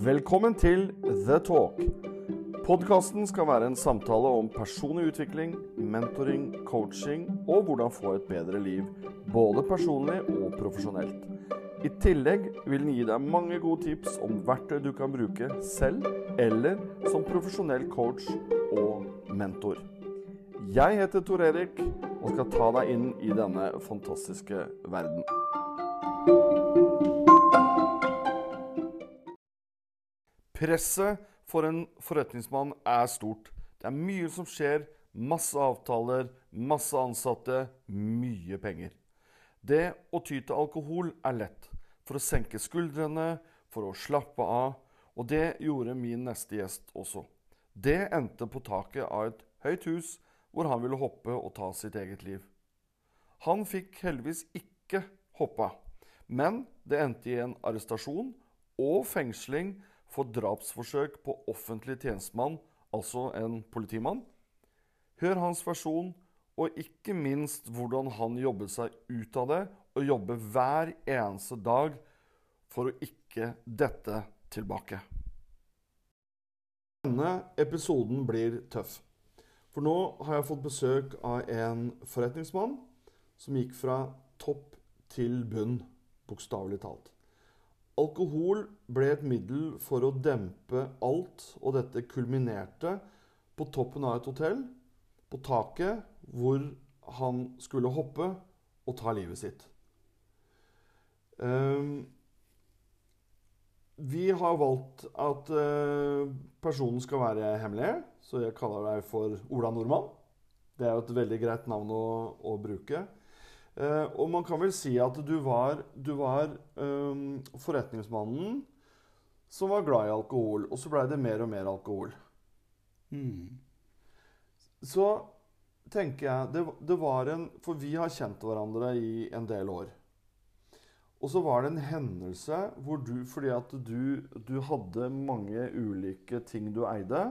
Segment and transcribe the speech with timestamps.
[0.00, 1.76] Velkommen til The Talk.
[2.64, 8.62] Podkasten skal være en samtale om personlig utvikling, mentoring, coaching og hvordan få et bedre
[8.64, 8.86] liv,
[9.32, 11.26] både personlig og profesjonelt.
[11.84, 16.08] I tillegg vil den gi deg mange gode tips om verktøy du kan bruke selv
[16.40, 16.80] eller
[17.10, 18.24] som profesjonell coach
[18.72, 19.84] og mentor.
[20.72, 21.76] Jeg heter Tor Erik
[22.22, 26.88] og skal ta deg inn i denne fantastiske verden.
[30.60, 31.16] Presset
[31.48, 33.46] for en forretningsmann er stort.
[33.80, 34.82] Det er mye som skjer,
[35.16, 38.92] masse avtaler, masse ansatte, mye penger.
[39.64, 41.70] Det å ty til alkohol er lett.
[42.04, 43.38] For å senke skuldrene,
[43.72, 44.76] for å slappe av.
[45.16, 47.24] Og det gjorde min neste gjest også.
[47.72, 50.14] Det endte på taket av et høyt hus
[50.52, 52.44] hvor han ville hoppe og ta sitt eget liv.
[53.48, 55.06] Han fikk heldigvis ikke
[55.40, 55.72] hoppa,
[56.28, 58.34] men det endte i en arrestasjon
[58.76, 59.78] og fengsling
[60.10, 62.58] for drapsforsøk på offentlig tjenestemann,
[62.94, 64.24] altså en politimann.
[65.20, 66.12] Hør hans versjon,
[66.60, 69.62] og ikke minst hvordan han jobbet seg ut av det,
[69.96, 71.96] og jobber hver eneste dag
[72.70, 74.22] for å ikke dette
[74.52, 75.00] tilbake.
[77.06, 78.98] Denne episoden blir tøff.
[79.70, 79.94] For nå
[80.26, 82.74] har jeg fått besøk av en forretningsmann
[83.40, 84.02] som gikk fra
[84.42, 84.74] topp
[85.10, 85.78] til bunn,
[86.28, 87.08] bokstavelig talt.
[88.00, 92.96] Alkohol ble et middel for å dempe alt, og dette kulminerte
[93.58, 94.62] på toppen av et hotell,
[95.30, 96.00] på taket,
[96.32, 96.62] hvor
[97.20, 98.30] han skulle hoppe
[98.88, 99.66] og ta livet sitt.
[101.40, 102.06] Um,
[104.00, 106.28] vi har valgt at uh,
[106.64, 107.92] personen skal være hemmelig,
[108.24, 110.08] så jeg kaller deg for Ola Nordmann.
[110.80, 112.04] Det er jo et veldig greit navn å,
[112.40, 113.04] å bruke.
[113.80, 118.58] Uh, og man kan vel si at du var, du var um, forretningsmannen
[119.50, 120.66] som var glad i alkohol.
[120.70, 122.12] Og så blei det mer og mer alkohol.
[123.10, 123.58] Mm.
[124.86, 125.06] Så
[125.90, 129.90] tenker jeg det, det, var en For vi har kjent hverandre i en del år.
[131.20, 136.40] Og så var det en hendelse hvor du Fordi at du, du hadde mange ulike
[136.46, 137.30] ting du eide.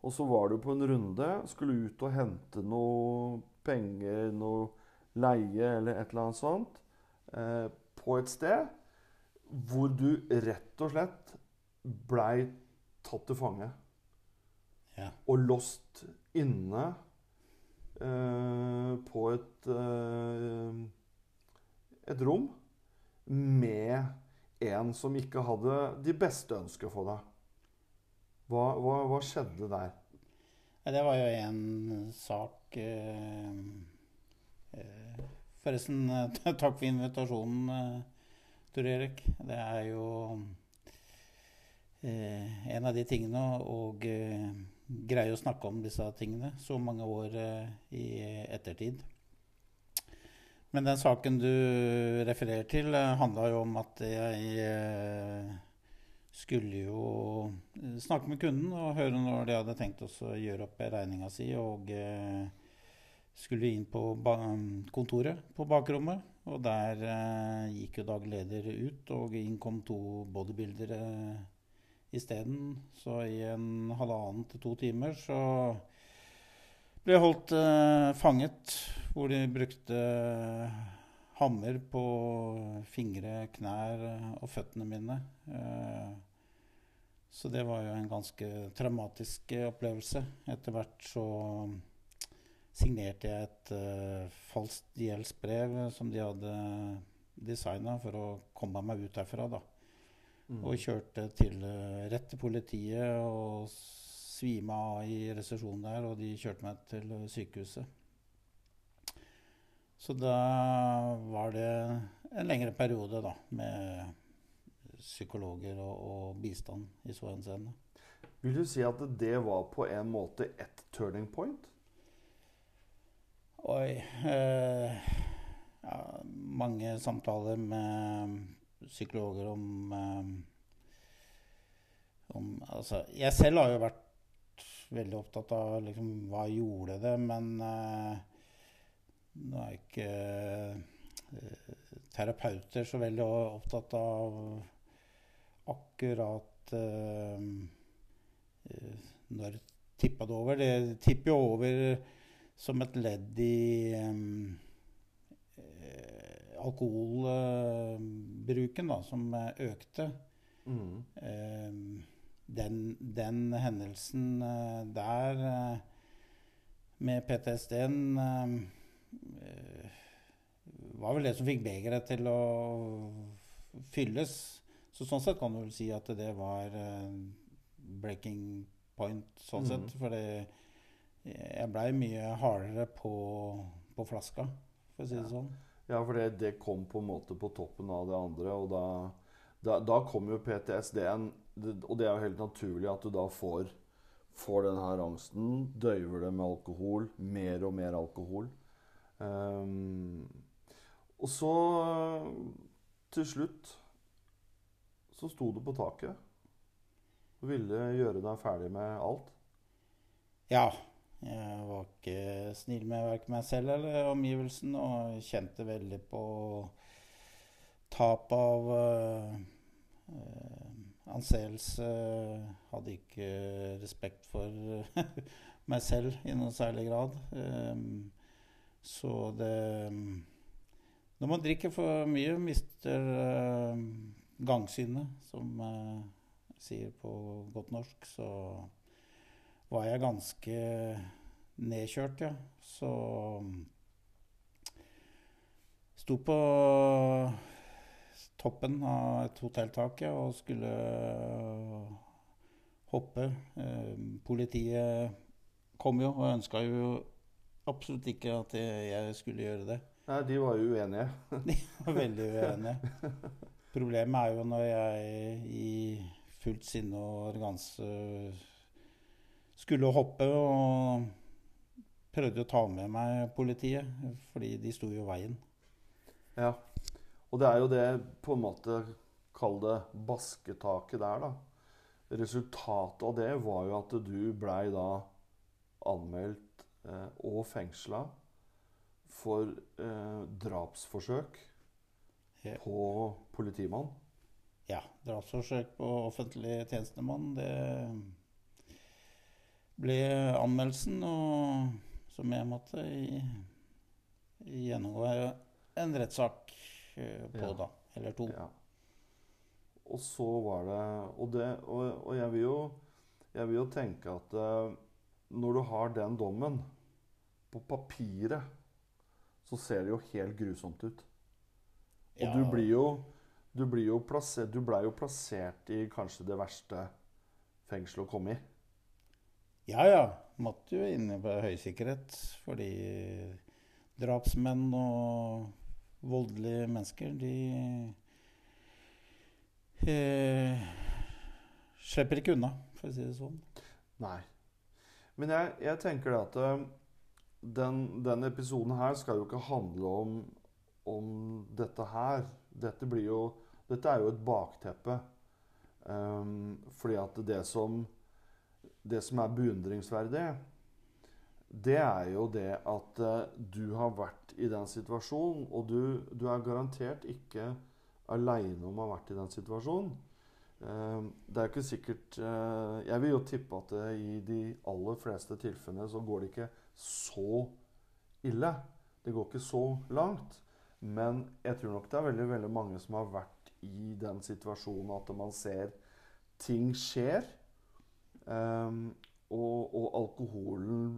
[0.00, 4.70] Og så var du på en runde, skulle ut og hente noe penger, noe
[5.18, 6.80] leie eller et eller annet sånt,
[7.34, 7.66] eh,
[8.00, 8.68] på et sted
[9.50, 11.34] hvor du rett og slett
[11.82, 12.46] blei
[13.06, 13.70] tatt til fange.
[14.98, 15.08] Ja.
[15.26, 16.04] Og lost
[16.38, 16.84] inne
[17.98, 20.80] eh, på et eh,
[22.10, 22.48] et rom
[23.30, 24.04] med
[24.60, 27.26] en som ikke hadde de beste ønsker for deg.
[28.50, 29.92] Hva, hva, hva skjedde der?
[30.90, 31.60] Det var jo en
[32.16, 33.58] sak eh, eh,
[35.60, 36.08] Forresten,
[36.60, 38.00] takk for invitasjonen, eh,
[38.72, 39.22] Tor Erik.
[39.44, 40.04] Det er jo
[42.00, 47.36] eh, en av de tingene å greie å snakke om disse tingene så mange år
[47.36, 48.06] eh, i
[48.48, 49.02] ettertid.
[50.70, 51.50] Men den saken du
[52.24, 55.56] refererer til, handla jo om at jeg
[56.30, 57.00] skulle jo
[57.98, 61.48] snakke med kunden og høre når de hadde tenkt oss å gjøre opp regninga si.
[61.58, 61.90] Og
[63.48, 64.02] uh, vi inn på
[64.92, 66.26] kontoret på bakrommet.
[66.50, 67.02] Og der
[67.70, 71.00] gikk jo daglig leder ut, og inn kom to bodybuildere
[72.16, 72.78] isteden.
[72.96, 75.36] Så i en halvannen til to timer så
[77.04, 77.54] ble jeg holdt
[78.18, 78.74] fanget
[79.14, 80.00] hvor de brukte
[81.40, 82.02] hammer på
[82.92, 84.02] fingre, knær
[84.40, 85.16] og føttene mine.
[85.48, 86.10] Eh,
[87.30, 90.22] så det var jo en ganske traumatisk opplevelse.
[90.50, 91.24] Etter hvert så
[92.76, 96.54] signerte jeg et uh, falskt gjeldsbrev som de hadde
[97.40, 98.26] designa for å
[98.56, 99.48] komme meg ut herfra.
[99.56, 99.62] da.
[100.50, 100.62] Mm.
[100.64, 106.34] Og kjørte til, uh, rett til politiet og svima av i resesjonen der, og de
[106.40, 107.96] kjørte meg til sykehuset.
[110.00, 110.36] Så da
[111.28, 111.68] var det
[112.32, 114.14] en lengre periode da, med
[115.00, 117.74] psykologer og, og bistand i så henseende.
[118.40, 121.68] Vil du si at det var på en måte et turning point?
[123.62, 124.92] Oi eh,
[125.80, 128.38] ja, Mange samtaler med
[128.88, 130.24] psykologer om, eh,
[132.36, 134.64] om Altså, jeg selv har jo vært
[134.96, 138.14] veldig opptatt av liksom, hva gjorde det, men eh,
[139.44, 141.74] nå er ikke eh,
[142.16, 144.38] terapeuter så veldig opptatt av
[145.74, 147.44] akkurat eh,
[149.36, 149.60] Når
[150.00, 150.56] tippa det over?
[150.56, 152.00] Det tipper jo over
[152.60, 154.60] som et ledd i um,
[156.60, 159.32] alkoholbruken, da, som
[159.64, 160.10] økte.
[160.68, 161.00] Mm.
[161.16, 161.72] Eh,
[162.56, 165.78] den, den hendelsen eh, der eh,
[166.98, 168.60] med PTSD-en eh,
[171.00, 172.40] var vel det som fikk begeret til å
[173.94, 174.32] fylles.
[174.92, 177.12] Så sånn sett kan du vel si at det var eh,
[178.02, 178.66] breaking
[178.98, 179.70] point, sånn mm.
[179.70, 179.88] sett.
[180.00, 180.24] For det,
[181.24, 183.12] jeg blei mye hardere på,
[183.96, 184.46] på flaska,
[184.96, 185.28] for å si det Ja.
[185.28, 185.50] sånn.
[185.90, 188.84] Ja, for det, det kom på en måte på toppen av det andre, og da,
[189.66, 193.68] da, da kom jo PTSD-en Og det er jo helt naturlig at du da får,
[194.38, 195.48] får den her angsten,
[195.82, 198.46] døyver det med alkohol, mer og mer alkohol.
[199.18, 200.24] Um,
[201.18, 201.50] og så,
[203.12, 203.74] til slutt,
[205.18, 206.16] så sto du på taket
[207.42, 209.28] og ville gjøre deg ferdig med alt.
[210.50, 210.70] Ja.
[211.20, 216.22] Jeg var ikke snill med verken meg selv eller omgivelsen, og kjente veldig på
[217.92, 219.34] tap av uh,
[221.12, 221.90] anseelse.
[222.70, 223.28] Hadde ikke
[223.82, 224.48] respekt for
[225.70, 227.18] meg selv i noen særlig grad.
[227.36, 228.08] Um,
[228.80, 229.92] så det
[231.20, 233.76] Når man drikker for mye, mister uh,
[234.40, 236.00] gangsynet, som uh,
[236.56, 237.12] sier på
[237.52, 238.30] godt norsk, så
[239.70, 240.56] var jeg ganske
[241.60, 242.32] nedkjørt, ja.
[242.58, 242.90] Så
[246.00, 246.36] sto på
[248.40, 250.70] toppen av et hotelltak ja, og skulle
[252.90, 253.28] hoppe.
[253.60, 253.94] Eh,
[254.26, 255.16] politiet
[255.80, 256.92] kom jo og ønska jo
[257.70, 259.80] absolutt ikke at jeg skulle gjøre det.
[260.10, 261.08] Nei, de var jo uenige.
[261.46, 262.92] De var veldig uenige.
[263.76, 265.74] Problemet er jo når jeg i
[266.42, 267.86] fullt sinne og arroganse
[269.60, 271.04] skulle hoppe og
[272.14, 273.86] prøvde å ta med meg politiet,
[274.32, 275.36] fordi de sto jo i veien.
[276.38, 276.54] Ja.
[277.30, 277.86] Og det er jo det
[278.24, 278.80] på en måte
[279.40, 281.28] Kall det basketaket der, da.
[282.18, 284.88] Resultatet av det var jo at du blei da
[285.88, 288.02] anmeldt eh, og fengsla
[289.20, 289.48] for
[289.80, 291.38] eh, drapsforsøk
[292.44, 292.58] Ja.
[292.60, 292.82] på
[293.36, 293.88] politimann.
[294.68, 297.48] Ja, drapsforsøk på offentlig tjenestemann, det
[299.80, 299.96] ble
[300.36, 301.72] anmeldelsen, og
[302.16, 303.20] som jeg måtte i,
[304.44, 305.06] gjennomgå
[305.80, 306.52] en rettssak
[306.96, 307.52] eh, på, Ja.
[307.56, 307.68] da.
[307.96, 308.28] Eller to.
[308.30, 308.48] Ja.
[309.90, 310.82] Og så var det
[311.18, 312.56] Og, det, og, og jeg, vil jo,
[313.34, 314.76] jeg vil jo tenke at eh,
[315.30, 316.60] når du har den dommen
[317.50, 318.42] På papiret
[319.50, 321.00] så ser det jo helt grusomt ut.
[322.20, 322.34] Og Ja.
[322.36, 322.84] du blir jo
[323.52, 326.84] du blir jo plassert, du blei jo plassert i kanskje det verste
[327.66, 328.38] fengselet å komme i.
[329.70, 330.02] Ja, ja.
[330.40, 332.16] Måtte jo inne på høysikkerhet.
[332.46, 332.70] Fordi
[334.00, 335.50] drapsmenn og
[336.00, 337.34] voldelige mennesker, de
[339.84, 340.62] eh,
[341.76, 343.36] slipper ikke unna, for å si det sånn.
[344.00, 344.18] Nei.
[345.20, 346.64] Men jeg, jeg tenker at eh,
[347.60, 350.18] den, den episoden her skal jo ikke handle om,
[350.88, 351.14] om
[351.56, 352.26] dette her.
[352.50, 353.22] Dette, jo,
[353.68, 354.98] dette er jo et bakteppe.
[355.90, 357.82] Um, fordi at det som,
[358.82, 360.26] det som er beundringsverdig,
[361.50, 365.80] det er jo det at eh, du har vært i den situasjonen, og du,
[366.14, 367.50] du er garantert ikke
[368.14, 369.90] aleine om å ha vært i den situasjonen.
[370.62, 375.00] Eh, Det er jo ikke sikkert eh, Jeg vil jo tippe at i de aller
[375.02, 377.42] fleste tilfellene så går det ikke så
[378.30, 378.54] ille.
[379.04, 380.38] Det går ikke så langt.
[380.80, 384.94] Men jeg tror nok det er veldig, veldig mange som har vært i den situasjonen
[384.96, 385.74] at man ser
[386.40, 387.26] ting skjer.
[388.30, 388.80] Eh,
[389.30, 390.96] og, og alkoholen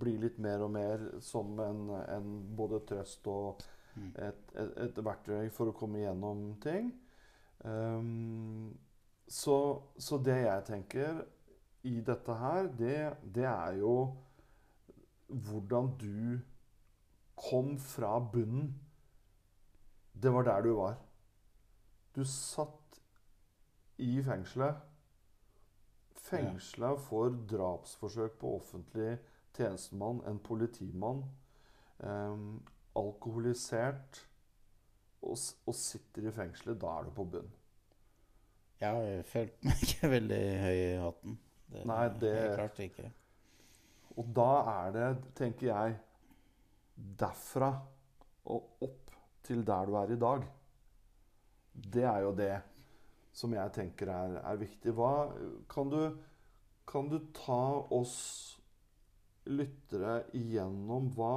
[0.00, 3.62] blir litt mer og mer som en, en både trøst og
[3.96, 4.12] Mm.
[4.16, 6.92] et, et, et verktøy for å komme gjennom ting.
[7.62, 8.72] Um,
[9.28, 9.56] så,
[10.00, 11.20] så det jeg tenker
[11.88, 12.96] i dette her, det,
[13.34, 13.96] det er jo
[15.28, 16.40] hvordan du
[17.38, 18.72] kom fra bunnen.
[20.12, 20.96] Det var der du var.
[22.16, 23.00] Du satt
[24.02, 24.80] i fengselet.
[26.22, 29.16] Fengsla for drapsforsøk på offentlig
[29.56, 31.24] tjenestemann, en politimann.
[32.02, 32.62] Um,
[32.98, 34.20] alkoholisert
[35.22, 35.36] og,
[35.66, 36.78] og sitter i fengselet.
[36.82, 37.50] Da er du på bunn.
[38.82, 41.36] Jeg har følt meg ikke veldig høy i hatten.
[41.72, 43.10] Det, Nei, det- klart ikke.
[44.20, 45.04] Og da er det,
[45.38, 45.94] tenker jeg,
[47.22, 47.70] derfra
[48.52, 49.14] og opp
[49.46, 50.42] til der du er i dag.
[51.94, 52.50] Det er jo det
[53.32, 54.94] som jeg tenker er, er viktig.
[54.96, 55.32] Hva,
[55.72, 56.16] kan, du,
[56.88, 58.16] kan du ta oss
[59.48, 61.36] lyttere igjennom hva,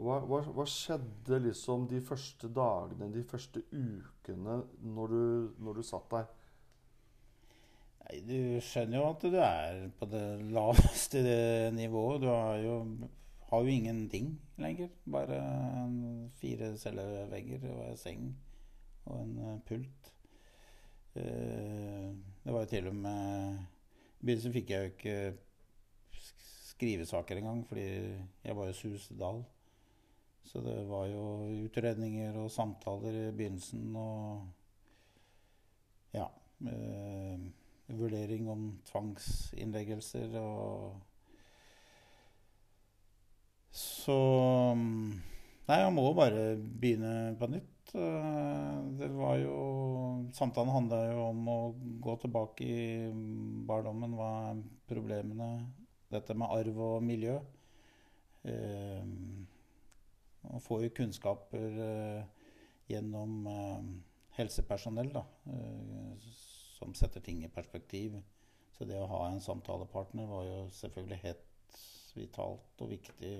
[0.00, 5.24] hva, hva, skjedde liksom de første dagene, de første ukene, når du,
[5.66, 6.28] når du satt der?
[8.04, 10.24] Nei, Du skjønner jo at du er på det
[10.54, 11.24] laveste
[11.80, 12.22] nivået.
[12.22, 12.78] Du har jo,
[13.50, 14.88] har jo ingenting lenger.
[15.10, 15.42] Bare
[16.40, 18.32] fire cellevegger og en seng
[19.10, 20.14] og en pult.
[21.16, 22.10] Eh,
[22.44, 23.58] Det var jo til og med
[24.20, 25.16] I begynnelsen fikk jeg jo ikke
[26.70, 27.84] skrivesaker engang, fordi
[28.44, 29.44] jeg var jo suicidal.
[30.42, 31.24] Så det var jo
[31.66, 34.48] utredninger og samtaler i begynnelsen og
[36.14, 36.26] ja.
[36.60, 37.38] Eh,
[37.88, 41.00] vurdering om tvangsinnleggelser og
[43.72, 44.16] Så
[44.76, 45.10] mm,
[45.68, 47.79] Nei, jeg må bare begynne på nytt.
[47.94, 49.54] Eh, Det var jo
[50.32, 51.58] Samtalen handla jo om å
[52.04, 53.10] gå tilbake i
[53.66, 54.14] barndommen.
[54.18, 55.48] Hva er problemene?
[56.10, 57.38] Dette med arv og miljø.
[58.44, 59.04] Eh,
[60.42, 62.22] Man får jo kunnskaper eh,
[62.88, 63.88] gjennom eh,
[64.38, 65.24] helsepersonell, da.
[65.52, 66.28] eh,
[66.78, 68.16] Som setter ting i perspektiv.
[68.72, 71.80] Så det å ha en samtalepartner var jo selvfølgelig helt
[72.16, 73.34] vitalt og viktig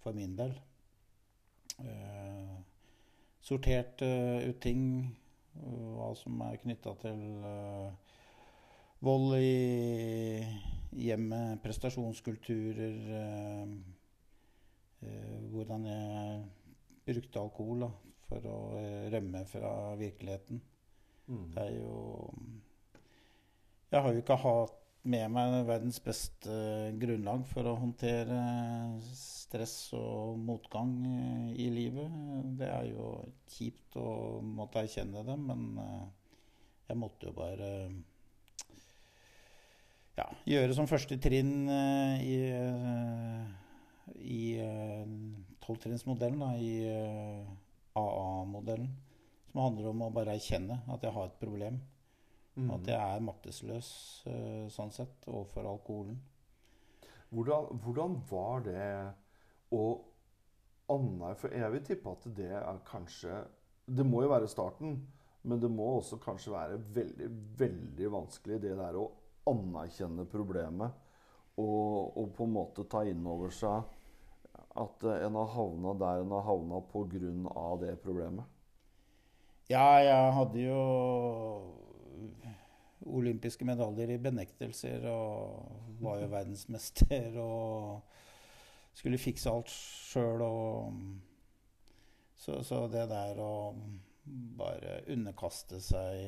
[0.00, 0.54] for min del.
[1.84, 2.56] Eh,
[3.44, 4.84] sortert eh, ut ting,
[5.60, 8.14] eh, hva som er knytta til eh,
[9.04, 10.46] vold i
[11.04, 12.96] hjemmet, prestasjonskulturer
[15.52, 16.36] Hvordan jeg
[17.04, 17.88] brukte alkohol da,
[18.24, 18.54] for å
[19.12, 20.62] rømme fra virkeligheten.
[21.28, 21.42] Mm.
[21.52, 21.90] Det er jo
[23.90, 26.54] Jeg har jo ikke hatt med meg verdens beste
[27.00, 28.38] grunnlag for å håndtere
[29.04, 32.14] stress og motgang eh, i livet.
[32.58, 33.10] Det er jo
[33.52, 36.06] kjipt å måtte erkjenne det, men eh,
[36.88, 37.70] jeg måtte jo bare
[40.16, 45.16] ja, gjøre som første trinn eh, i, eh, i eh,
[45.66, 47.54] tolvtrinnsmodellen, i eh,
[48.00, 48.88] AA-modellen.
[49.50, 51.76] Som handler om å bare erkjenne at jeg har et problem.
[52.54, 52.70] Mm.
[52.70, 53.88] At jeg er maktesløs
[54.30, 56.20] eh, sånn sett overfor alkoholen.
[57.34, 58.90] Hvordan, hvordan var det
[59.74, 59.84] å
[60.92, 63.38] anerkjenne For jeg vil tippe at det er kanskje
[63.88, 64.98] Det må jo være starten,
[65.48, 69.08] men det må også kanskje være veldig, veldig vanskelig det der å
[69.50, 71.00] anerkjenne problemet
[71.60, 73.84] og, og på en måte ta inn over seg
[74.74, 77.76] at en har havna der en har havna pga.
[77.80, 78.44] det problemet.
[79.70, 80.80] Ja, jeg hadde jo
[83.04, 88.02] olympiske medaljer i benektelser og var jo verdensmester og
[88.94, 91.00] skulle fikse alt sjøl og
[92.36, 93.52] så, så det der å
[94.58, 96.20] bare underkaste seg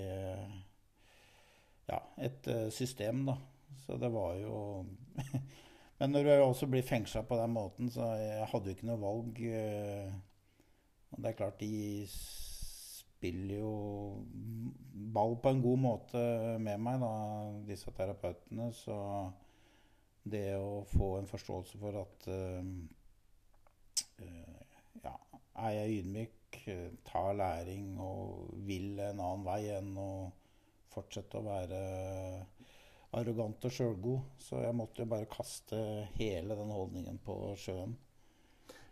[1.87, 3.37] ja, et eh, system, da.
[3.87, 4.87] Så det var jo
[5.99, 9.01] Men når du også blir fengsla på den måten, så jeg hadde jo ikke noe
[9.01, 9.39] valg.
[9.41, 10.11] eh,
[11.15, 12.07] Og det er klart, de
[13.17, 13.73] spiller jo
[15.17, 16.23] ball på en god måte
[16.63, 17.13] med meg, da,
[17.69, 18.71] disse terapeutene.
[18.77, 18.97] Så
[20.27, 22.65] det å få en forståelse for at eh,
[25.05, 25.15] ja,
[25.67, 30.11] er jeg ydmyk, eh, tar læring og vil en annen vei enn å
[30.93, 31.81] fortsette å være
[33.17, 34.35] arrogant og sjølgod.
[34.43, 35.79] Så jeg måtte jo bare kaste
[36.17, 37.97] hele den holdningen på sjøen.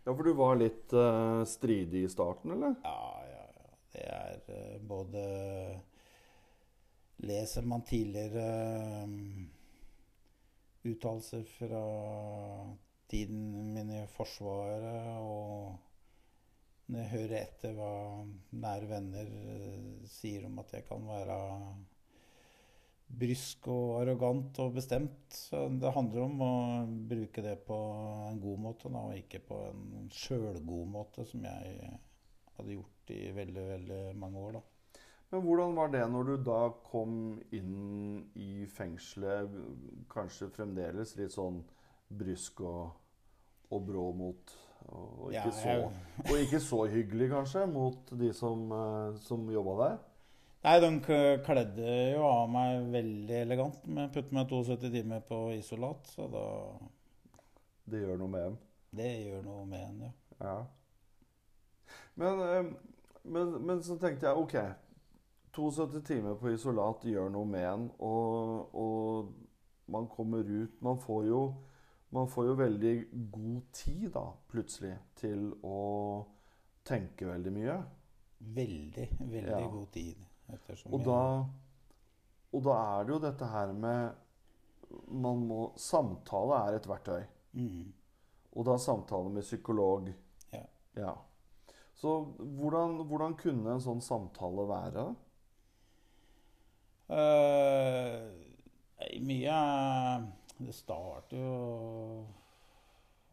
[0.05, 2.75] Ja, for du var litt uh, stridig i starten, eller?
[2.85, 3.24] Ja.
[3.95, 5.25] Det er eh, både
[7.23, 9.45] Leser man tidligere um,
[10.83, 11.83] uttalelser fra
[13.07, 15.77] tiden min i Forsvaret, og
[16.91, 17.93] når jeg hører etter hva
[18.65, 21.37] nære venner eh, sier om at jeg kan være
[23.21, 25.31] brysk og arrogant og bestemt.
[25.31, 26.55] Så det handler om å
[27.09, 27.79] bruke det på
[28.27, 31.95] en god måte, da, og ikke på en sjølgod måte, som jeg
[32.57, 34.51] hadde gjort i veldig, veldig mange år.
[34.59, 34.61] da.
[35.31, 37.15] Men hvordan var det når du da kom
[37.51, 39.49] inn i fengselet,
[40.13, 41.63] kanskje fremdeles litt sånn
[42.09, 42.91] brysk og,
[43.73, 44.53] og brå mot
[44.85, 45.77] og, ikke Ja, jeg- så,
[46.29, 49.97] og ikke så hyggelig, kanskje, mot de som, eh, som jobba der?
[50.65, 50.89] Nei, de
[51.45, 53.75] kledde jo av meg veldig elegant.
[53.85, 56.45] Men putte meg 72 timer på isolat, så da
[57.85, 58.55] Det gjør noe med en.
[58.95, 60.11] Det gjør noe med en, ja.
[60.41, 60.55] Ja.
[62.15, 62.73] Men, eh,
[63.23, 64.55] men, men så tenkte jeg OK.
[65.55, 69.29] 72 timer på isolat gjør noe med en, og, og
[69.87, 71.39] man kommer ut Man får jo
[72.15, 72.91] man får jo veldig
[73.33, 75.79] god tid, da, plutselig, til å
[76.87, 77.73] tenke veldig mye.
[78.55, 79.59] Veldig, veldig Ja.
[79.73, 80.21] god tid.
[80.93, 81.17] Og da,
[82.53, 84.21] og da er det jo dette her med
[85.11, 87.25] man må, Samtale er et verktøy.
[87.57, 87.93] mm.
[88.55, 90.07] Og da samtale med psykolog.
[90.95, 91.11] Ja.
[91.95, 95.05] Så hvordan, hvordan kunne en sånn samtale være?
[97.15, 98.25] Eh,
[98.95, 99.59] Nei, Mye
[100.57, 102.25] Det starter jo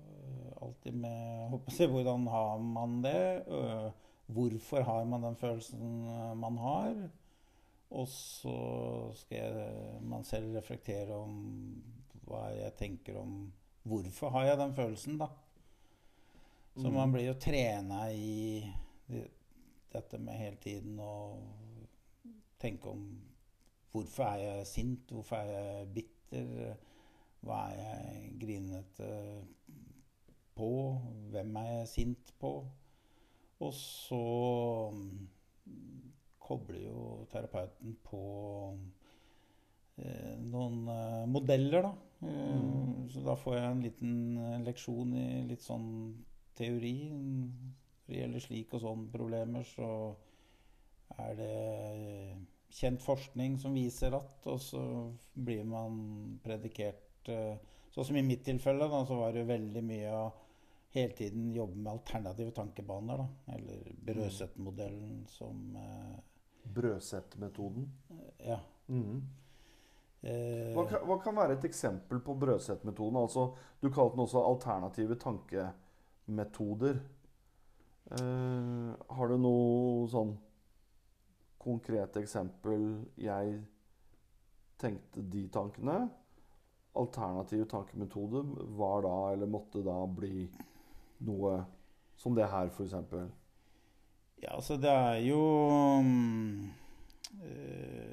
[0.03, 3.45] øh, alltid med håper jeg, Hvordan har man det?
[3.49, 3.91] øh,
[4.33, 6.05] Hvorfor har man den følelsen
[6.41, 6.95] man har?
[7.91, 8.55] Og så
[9.21, 9.73] skal jeg,
[10.09, 11.35] man selv reflektere om
[12.25, 13.53] hva jeg tenker om
[13.85, 15.27] Hvorfor har jeg den følelsen, da?
[16.75, 16.95] Så Mm.
[16.95, 18.65] man blir jo trena i
[19.93, 21.39] dette med hele tiden å
[22.59, 23.03] tenke om
[23.93, 26.77] hvorfor er jeg sint, hvorfor er jeg bitter,
[27.45, 29.11] hva er jeg grinete
[30.57, 30.71] på,
[31.35, 32.55] hvem er jeg sint på?
[33.61, 34.23] Og så
[34.95, 35.29] mm,
[36.41, 38.23] kobler jo terapeuten på
[39.99, 41.93] eh, noen eh, modeller, da.
[41.93, 43.09] Eh, Mm.
[43.11, 44.13] Så da får jeg en liten
[44.65, 45.89] leksjon i litt sånn
[46.59, 46.97] teori.
[47.13, 49.89] Når det gjelder slik og sånn problemer, så
[51.23, 52.37] er det eh,
[52.73, 54.83] kjent forskning som viser at, og så
[55.35, 56.03] blir man
[56.45, 57.09] predikert
[57.93, 60.23] Sånn som i mitt tilfelle, da, så var det jo veldig mye å
[60.93, 63.55] hele tiden jobbe med alternative tankebaner, da.
[63.55, 66.19] Eller Brøset-modellen som eh,
[66.73, 67.87] Brødsettmetoden.
[68.47, 68.59] Ja.
[68.89, 69.23] Mm.
[70.23, 73.17] Hva, kan, hva kan være et eksempel på brødsettmetoden?
[73.19, 73.49] Altså,
[73.83, 75.17] du kalte den også alternative
[76.33, 77.01] tankemetoder.
[78.11, 80.35] Eh, har du noe sånn
[81.63, 83.61] konkret eksempel Jeg
[84.79, 86.11] tenkte de tankene.
[86.95, 88.43] Alternativ tankemetode
[88.77, 90.51] var da, eller måtte da, bli
[91.25, 91.65] noe
[92.17, 92.93] som det her, f.eks.
[94.43, 95.39] Ja, altså det er jo
[97.47, 98.12] øh,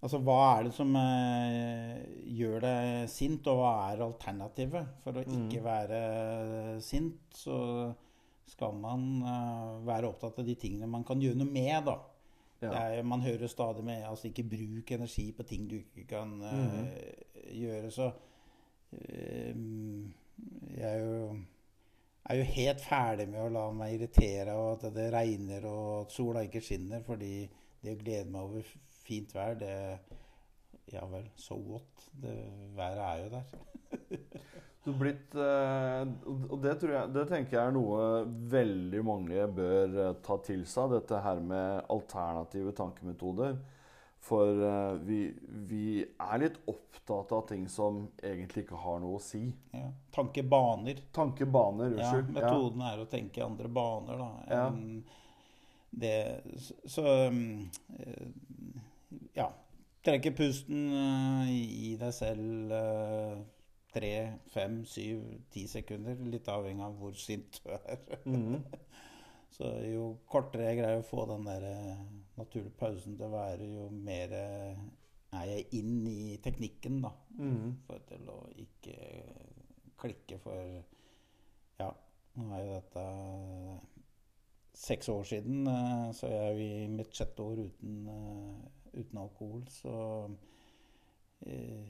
[0.00, 1.98] Altså hva er det som eh,
[2.32, 4.86] gjør deg sint, og hva er alternativet?
[5.04, 5.66] For å ikke Mm.
[5.66, 7.58] være sint, så
[8.48, 11.98] skal man eh, være opptatt av de tingene man kan gjøre noe med, da.
[12.60, 12.80] Det Ja.
[12.96, 16.88] er, man hører stadig med altså ikke bruk energi på ting du ikke kan øh,
[17.56, 18.10] gjøre, så
[18.92, 19.54] øh,
[20.76, 21.36] Jeg er jo
[22.30, 26.12] er jo helt ferdig med å la meg irritere av at det regner og at
[26.14, 27.48] sola ikke skinner, fordi
[27.82, 28.62] det å glede meg over
[29.10, 29.76] fint vær, det
[30.90, 32.08] Ja vel, so what?
[32.22, 32.34] Det
[32.74, 33.44] været er jo der.
[34.80, 36.06] Du blitt, eh,
[36.48, 38.04] og det, tror jeg, det tenker jeg er noe
[38.50, 43.58] veldig mange bør eh, ta til seg, dette her med alternative tankemetoder.
[44.24, 45.20] For eh, vi,
[45.68, 49.42] vi er litt opptatt av ting som egentlig ikke har noe å si.
[49.76, 49.92] Ja.
[50.16, 51.04] Tankebaner.
[51.12, 54.30] Tankebaner, Ja, metoden metoden er å tenke i andre baner, da.
[54.48, 54.66] Ja.
[55.90, 56.16] det
[56.88, 58.26] Så, eh,
[59.36, 59.50] Ja.
[60.04, 63.40] Trekke pusten eh, i deg selv eh,
[63.92, 64.12] tre,
[64.48, 66.16] fem, syv, ti sekunder.
[66.32, 68.00] Litt avhengig av hvor sint du er.
[68.24, 68.62] Mm.
[69.56, 72.00] Så jo kortere jeg greier å få den der eh,
[72.40, 77.12] naturlige pausen til å være, jo mer er jeg inn i teknikken, da.
[77.36, 77.76] Mm.
[77.84, 78.96] For til å ikke
[80.00, 80.80] klikke for
[81.80, 81.90] Ja,
[82.40, 83.04] nå er jo dette
[84.80, 85.68] seks år siden,
[86.16, 88.08] så jeg er jo i mitt sjette år uten,
[88.94, 89.94] uten alkohol, så
[91.46, 91.88] eh,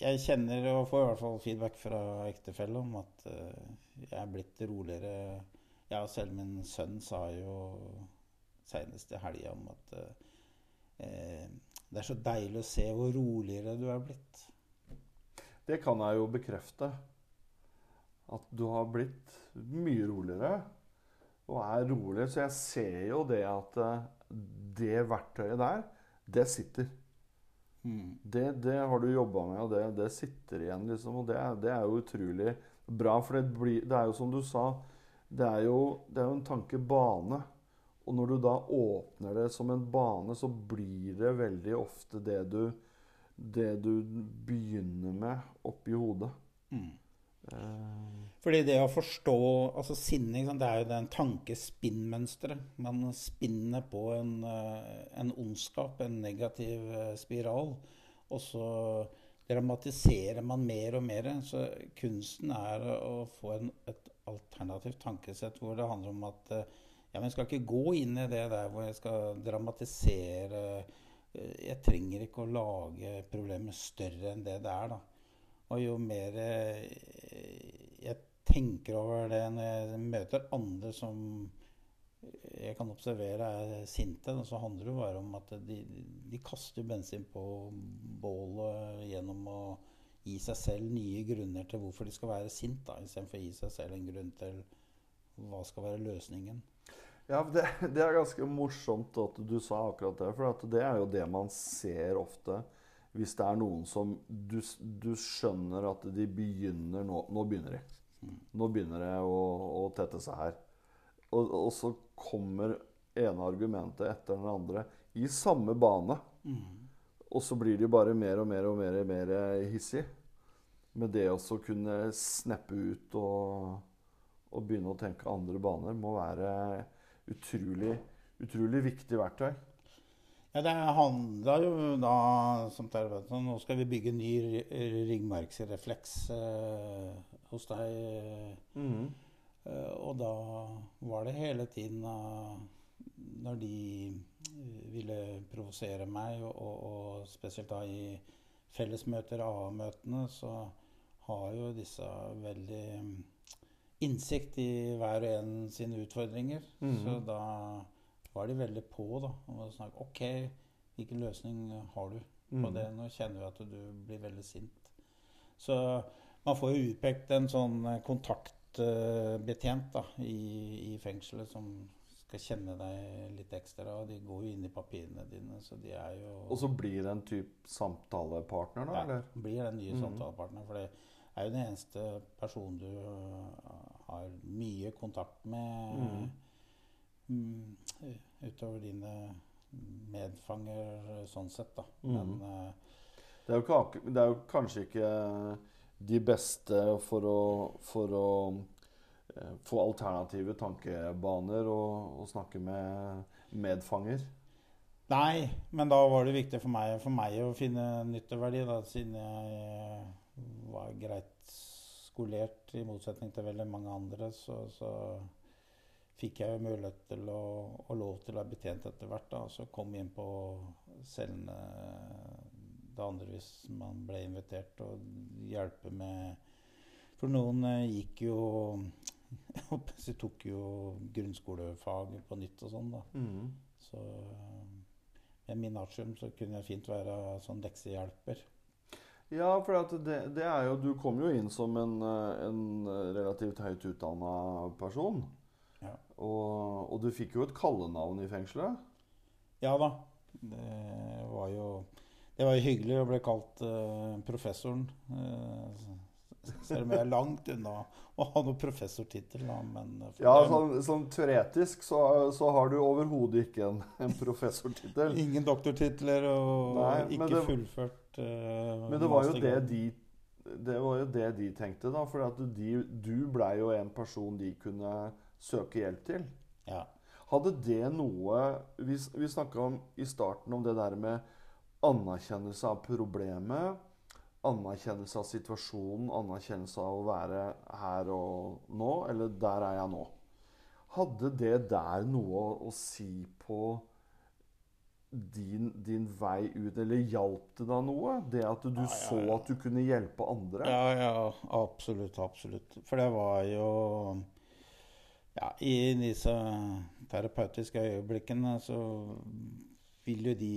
[0.00, 3.68] jeg kjenner og får i hvert fall feedback fra ektefelle om at eh,
[4.02, 5.14] jeg er blitt roligere.
[5.90, 7.54] Ja, selv min sønn sa jo
[8.66, 11.46] senest i helga om at eh,
[11.86, 14.42] det er så deilig å se hvor roligere du er blitt.
[15.66, 16.90] Det kan jeg jo bekrefte.
[18.34, 20.58] At du har blitt mye roligere.
[21.46, 22.26] Og er rolig.
[22.30, 24.06] Så jeg ser jo det at eh,
[24.76, 25.84] det verktøyet der,
[26.26, 26.88] det sitter.
[27.86, 28.18] Mm.
[28.22, 31.20] Det, det har du jobba med, og det, det sitter igjen, liksom.
[31.22, 32.54] Og det, det er jo utrolig
[32.86, 33.20] bra.
[33.22, 34.64] For det, blir, det er jo som du sa,
[35.28, 35.78] det er jo,
[36.10, 37.42] det er jo en tankebane.
[38.06, 42.42] Og når du da åpner det som en bane, så blir det veldig ofte det
[42.50, 42.62] du,
[43.34, 43.94] det du
[44.46, 46.30] begynner med oppi hodet.
[46.70, 46.92] Mm.
[47.52, 49.38] Eh, Fordi det å forstå
[49.74, 52.60] altså Sinne det er jo den tankespinnmønsteret.
[52.78, 57.72] Man spinner på en, eh, en ondskap, en negativ eh, spiral.
[58.30, 58.68] Og så
[59.50, 61.26] dramatiserer man mer og mer.
[61.42, 61.64] Så
[61.98, 66.70] kunsten er å få en, et alternativt tankesett hvor det handler om at eh,
[67.10, 70.62] ja, men jeg skal ikke gå inn i det der hvor jeg skal dramatisere.
[71.34, 75.02] Jeg trenger ikke å lage problemet større enn det det er, da.
[75.74, 76.38] Og jo mer
[78.46, 81.22] tenker over det når jeg møter andre som
[82.56, 85.76] jeg kan observere er sinte, da, så handler det jo bare om at de,
[86.30, 87.42] de kaster bensin på
[88.22, 89.60] bålet gjennom å
[90.26, 93.74] gi seg selv nye grunner til hvorfor de skal være sint, istedenfor å gi seg
[93.74, 94.62] selv en grunn til
[95.46, 96.62] hva skal være løsningen.
[97.26, 100.32] Ja, det, det er ganske morsomt at du sa akkurat det.
[100.38, 102.62] For det er jo det man ser ofte.
[103.16, 107.84] Hvis det er noen som du, du skjønner at de begynner Nå, nå begynner de.
[108.56, 109.40] Nå begynner det å,
[109.82, 110.54] å tette seg her.
[111.30, 112.76] Og, og, så kommer
[113.16, 116.16] ene argumentet etter den andre i samme bane.
[117.36, 119.32] Og så blir de bare mer og mer og mer, mer
[119.72, 120.04] hissig.
[120.96, 123.72] Med det å kunne sneppe ut og,
[124.56, 126.50] og begynne å tenke andre baner må være
[127.32, 127.96] utrolig,
[128.40, 129.50] utrolig viktig verktøy.
[130.56, 132.14] Ja, Det handla jo da
[132.72, 134.30] som terapeut om nå skal vi bygge ny
[135.10, 138.58] ryggmargsrefleks eh, hos deg.
[138.74, 139.06] Mm.
[139.66, 140.32] Eh, og da
[141.10, 142.54] var det hele tiden uh,
[143.42, 144.14] Når de
[144.94, 145.16] ville
[145.50, 148.16] provosere meg, og, og, og, spesielt da i
[148.76, 150.52] fellesmøter, AA-møtene, så
[151.26, 152.06] har jo disse
[152.42, 152.86] veldig
[154.06, 156.64] innsikt i hver og en sine utfordringer.
[156.80, 156.96] Mm.
[157.02, 157.40] Så da
[158.34, 160.22] var de veldig på da, og snakket OK,
[160.96, 161.60] hvilken løsning
[161.94, 162.18] har du
[162.50, 162.74] på mm.
[162.76, 162.86] det?
[162.96, 164.90] Nå kjenner vi at du blir veldig sint.
[165.58, 165.76] Så
[166.46, 170.36] man får jo utpekt en sånn eh, kontaktbetjent da, i,
[170.92, 171.68] i fengselet som
[172.16, 173.98] skal kjenne deg litt ekstra.
[174.00, 175.60] og De går jo inn i papirene dine.
[175.62, 176.36] så de er jo...
[176.50, 178.96] Og så blir det en type samtalepartner, da?
[178.96, 179.28] Ja, eller?
[179.34, 180.00] blir en ny mm.
[180.02, 180.66] samtalepartner.
[180.66, 180.88] For det
[181.34, 182.06] er jo den eneste
[182.40, 182.90] personen du
[184.06, 186.26] har mye kontakt med mm.
[187.26, 187.76] Mm,
[188.46, 189.12] utover dine
[190.12, 191.84] medfanger sånn sett, da.
[192.06, 192.14] Mm.
[192.14, 193.00] Men uh,
[193.46, 195.08] det, er jo, det, er jo, kanskje ikke
[195.98, 197.40] de beste for å,
[197.86, 204.24] for å uh, få alternative tankebaner og, og, snakke med medfanger.
[205.12, 209.14] Nei, men da var det viktig for meg, for meg å finne nytteverdi, da, siden
[209.14, 210.00] jeg
[210.72, 211.54] var greit
[212.16, 214.32] skolert, i motsetning til veldig mange andre.
[214.34, 214.90] Så, så
[216.20, 217.40] fikk jeg jo mulighet til å,
[217.86, 219.30] og lov til å være betjent etter hvert.
[219.30, 220.26] da, Så kom jeg inn på
[221.06, 221.56] cellene
[222.96, 225.02] det andre hvis man ble invitert, og
[225.50, 226.42] hjelpe med
[227.20, 228.40] For noen eh, gikk jo
[230.04, 230.60] Så tok jo
[231.14, 233.00] grunnskolefag på nytt og sånn, da.
[233.18, 233.48] Mm.
[233.86, 234.02] Så
[235.46, 238.42] med min artium så kunne jeg fint være sånn leksehjelper.
[239.34, 242.60] Ja, for det, det, er jo Du kom jo inn som en, eh, en
[243.16, 244.34] relativt høyt utdanna
[244.78, 245.24] person.
[245.82, 245.94] Ja.
[246.16, 248.78] Og, og, du fikk jo et kallenavn i fengselet?
[249.64, 249.90] Ja da.
[250.36, 250.70] Det
[251.32, 251.66] var jo,
[252.36, 254.84] det var jo hyggelig å bli kalt uh, professoren.
[255.08, 255.96] Uh,
[256.62, 257.76] selv om jeg er langt unna
[258.16, 259.44] å ha noen professortittel.
[260.22, 262.00] Ja, sånn, sånn, teoretisk så,
[262.32, 265.16] så, har du overhodet ikke en, en professortittel.
[265.20, 269.82] Ingen doktortitler og Nei, ikke det, fullført uh, Men det var, jo det, de,
[270.70, 272.06] det var jo det de tenkte, da.
[272.08, 274.96] For de, du blei jo en person de kunne
[275.42, 276.28] søke hjelp til.
[276.70, 276.86] Ja.
[277.26, 278.40] Hadde det noe
[278.86, 281.34] Vi, vi snakka i starten om det der med
[281.90, 283.82] anerkjennelse av problemet
[284.46, 287.42] anerkjennelse av situasjonen, anerkjennelse av å være
[287.80, 290.06] her og nå, eller der er jeg nå.
[290.96, 293.60] Hadde det der noe å, si på
[295.10, 298.16] din, din, vei ut, eller hjalp det da noe?
[298.32, 299.02] Det at du ja, ja, ja.
[299.02, 300.70] så at du kunne hjelpe andre?
[300.70, 301.12] Ja, ja,
[301.60, 302.18] absolutt.
[302.22, 302.80] Absolutt.
[302.88, 303.68] For det var jo
[305.36, 306.32] Ja, i disse
[307.12, 308.78] terapeutiske øyeblikkene så
[310.06, 310.52] vil jo de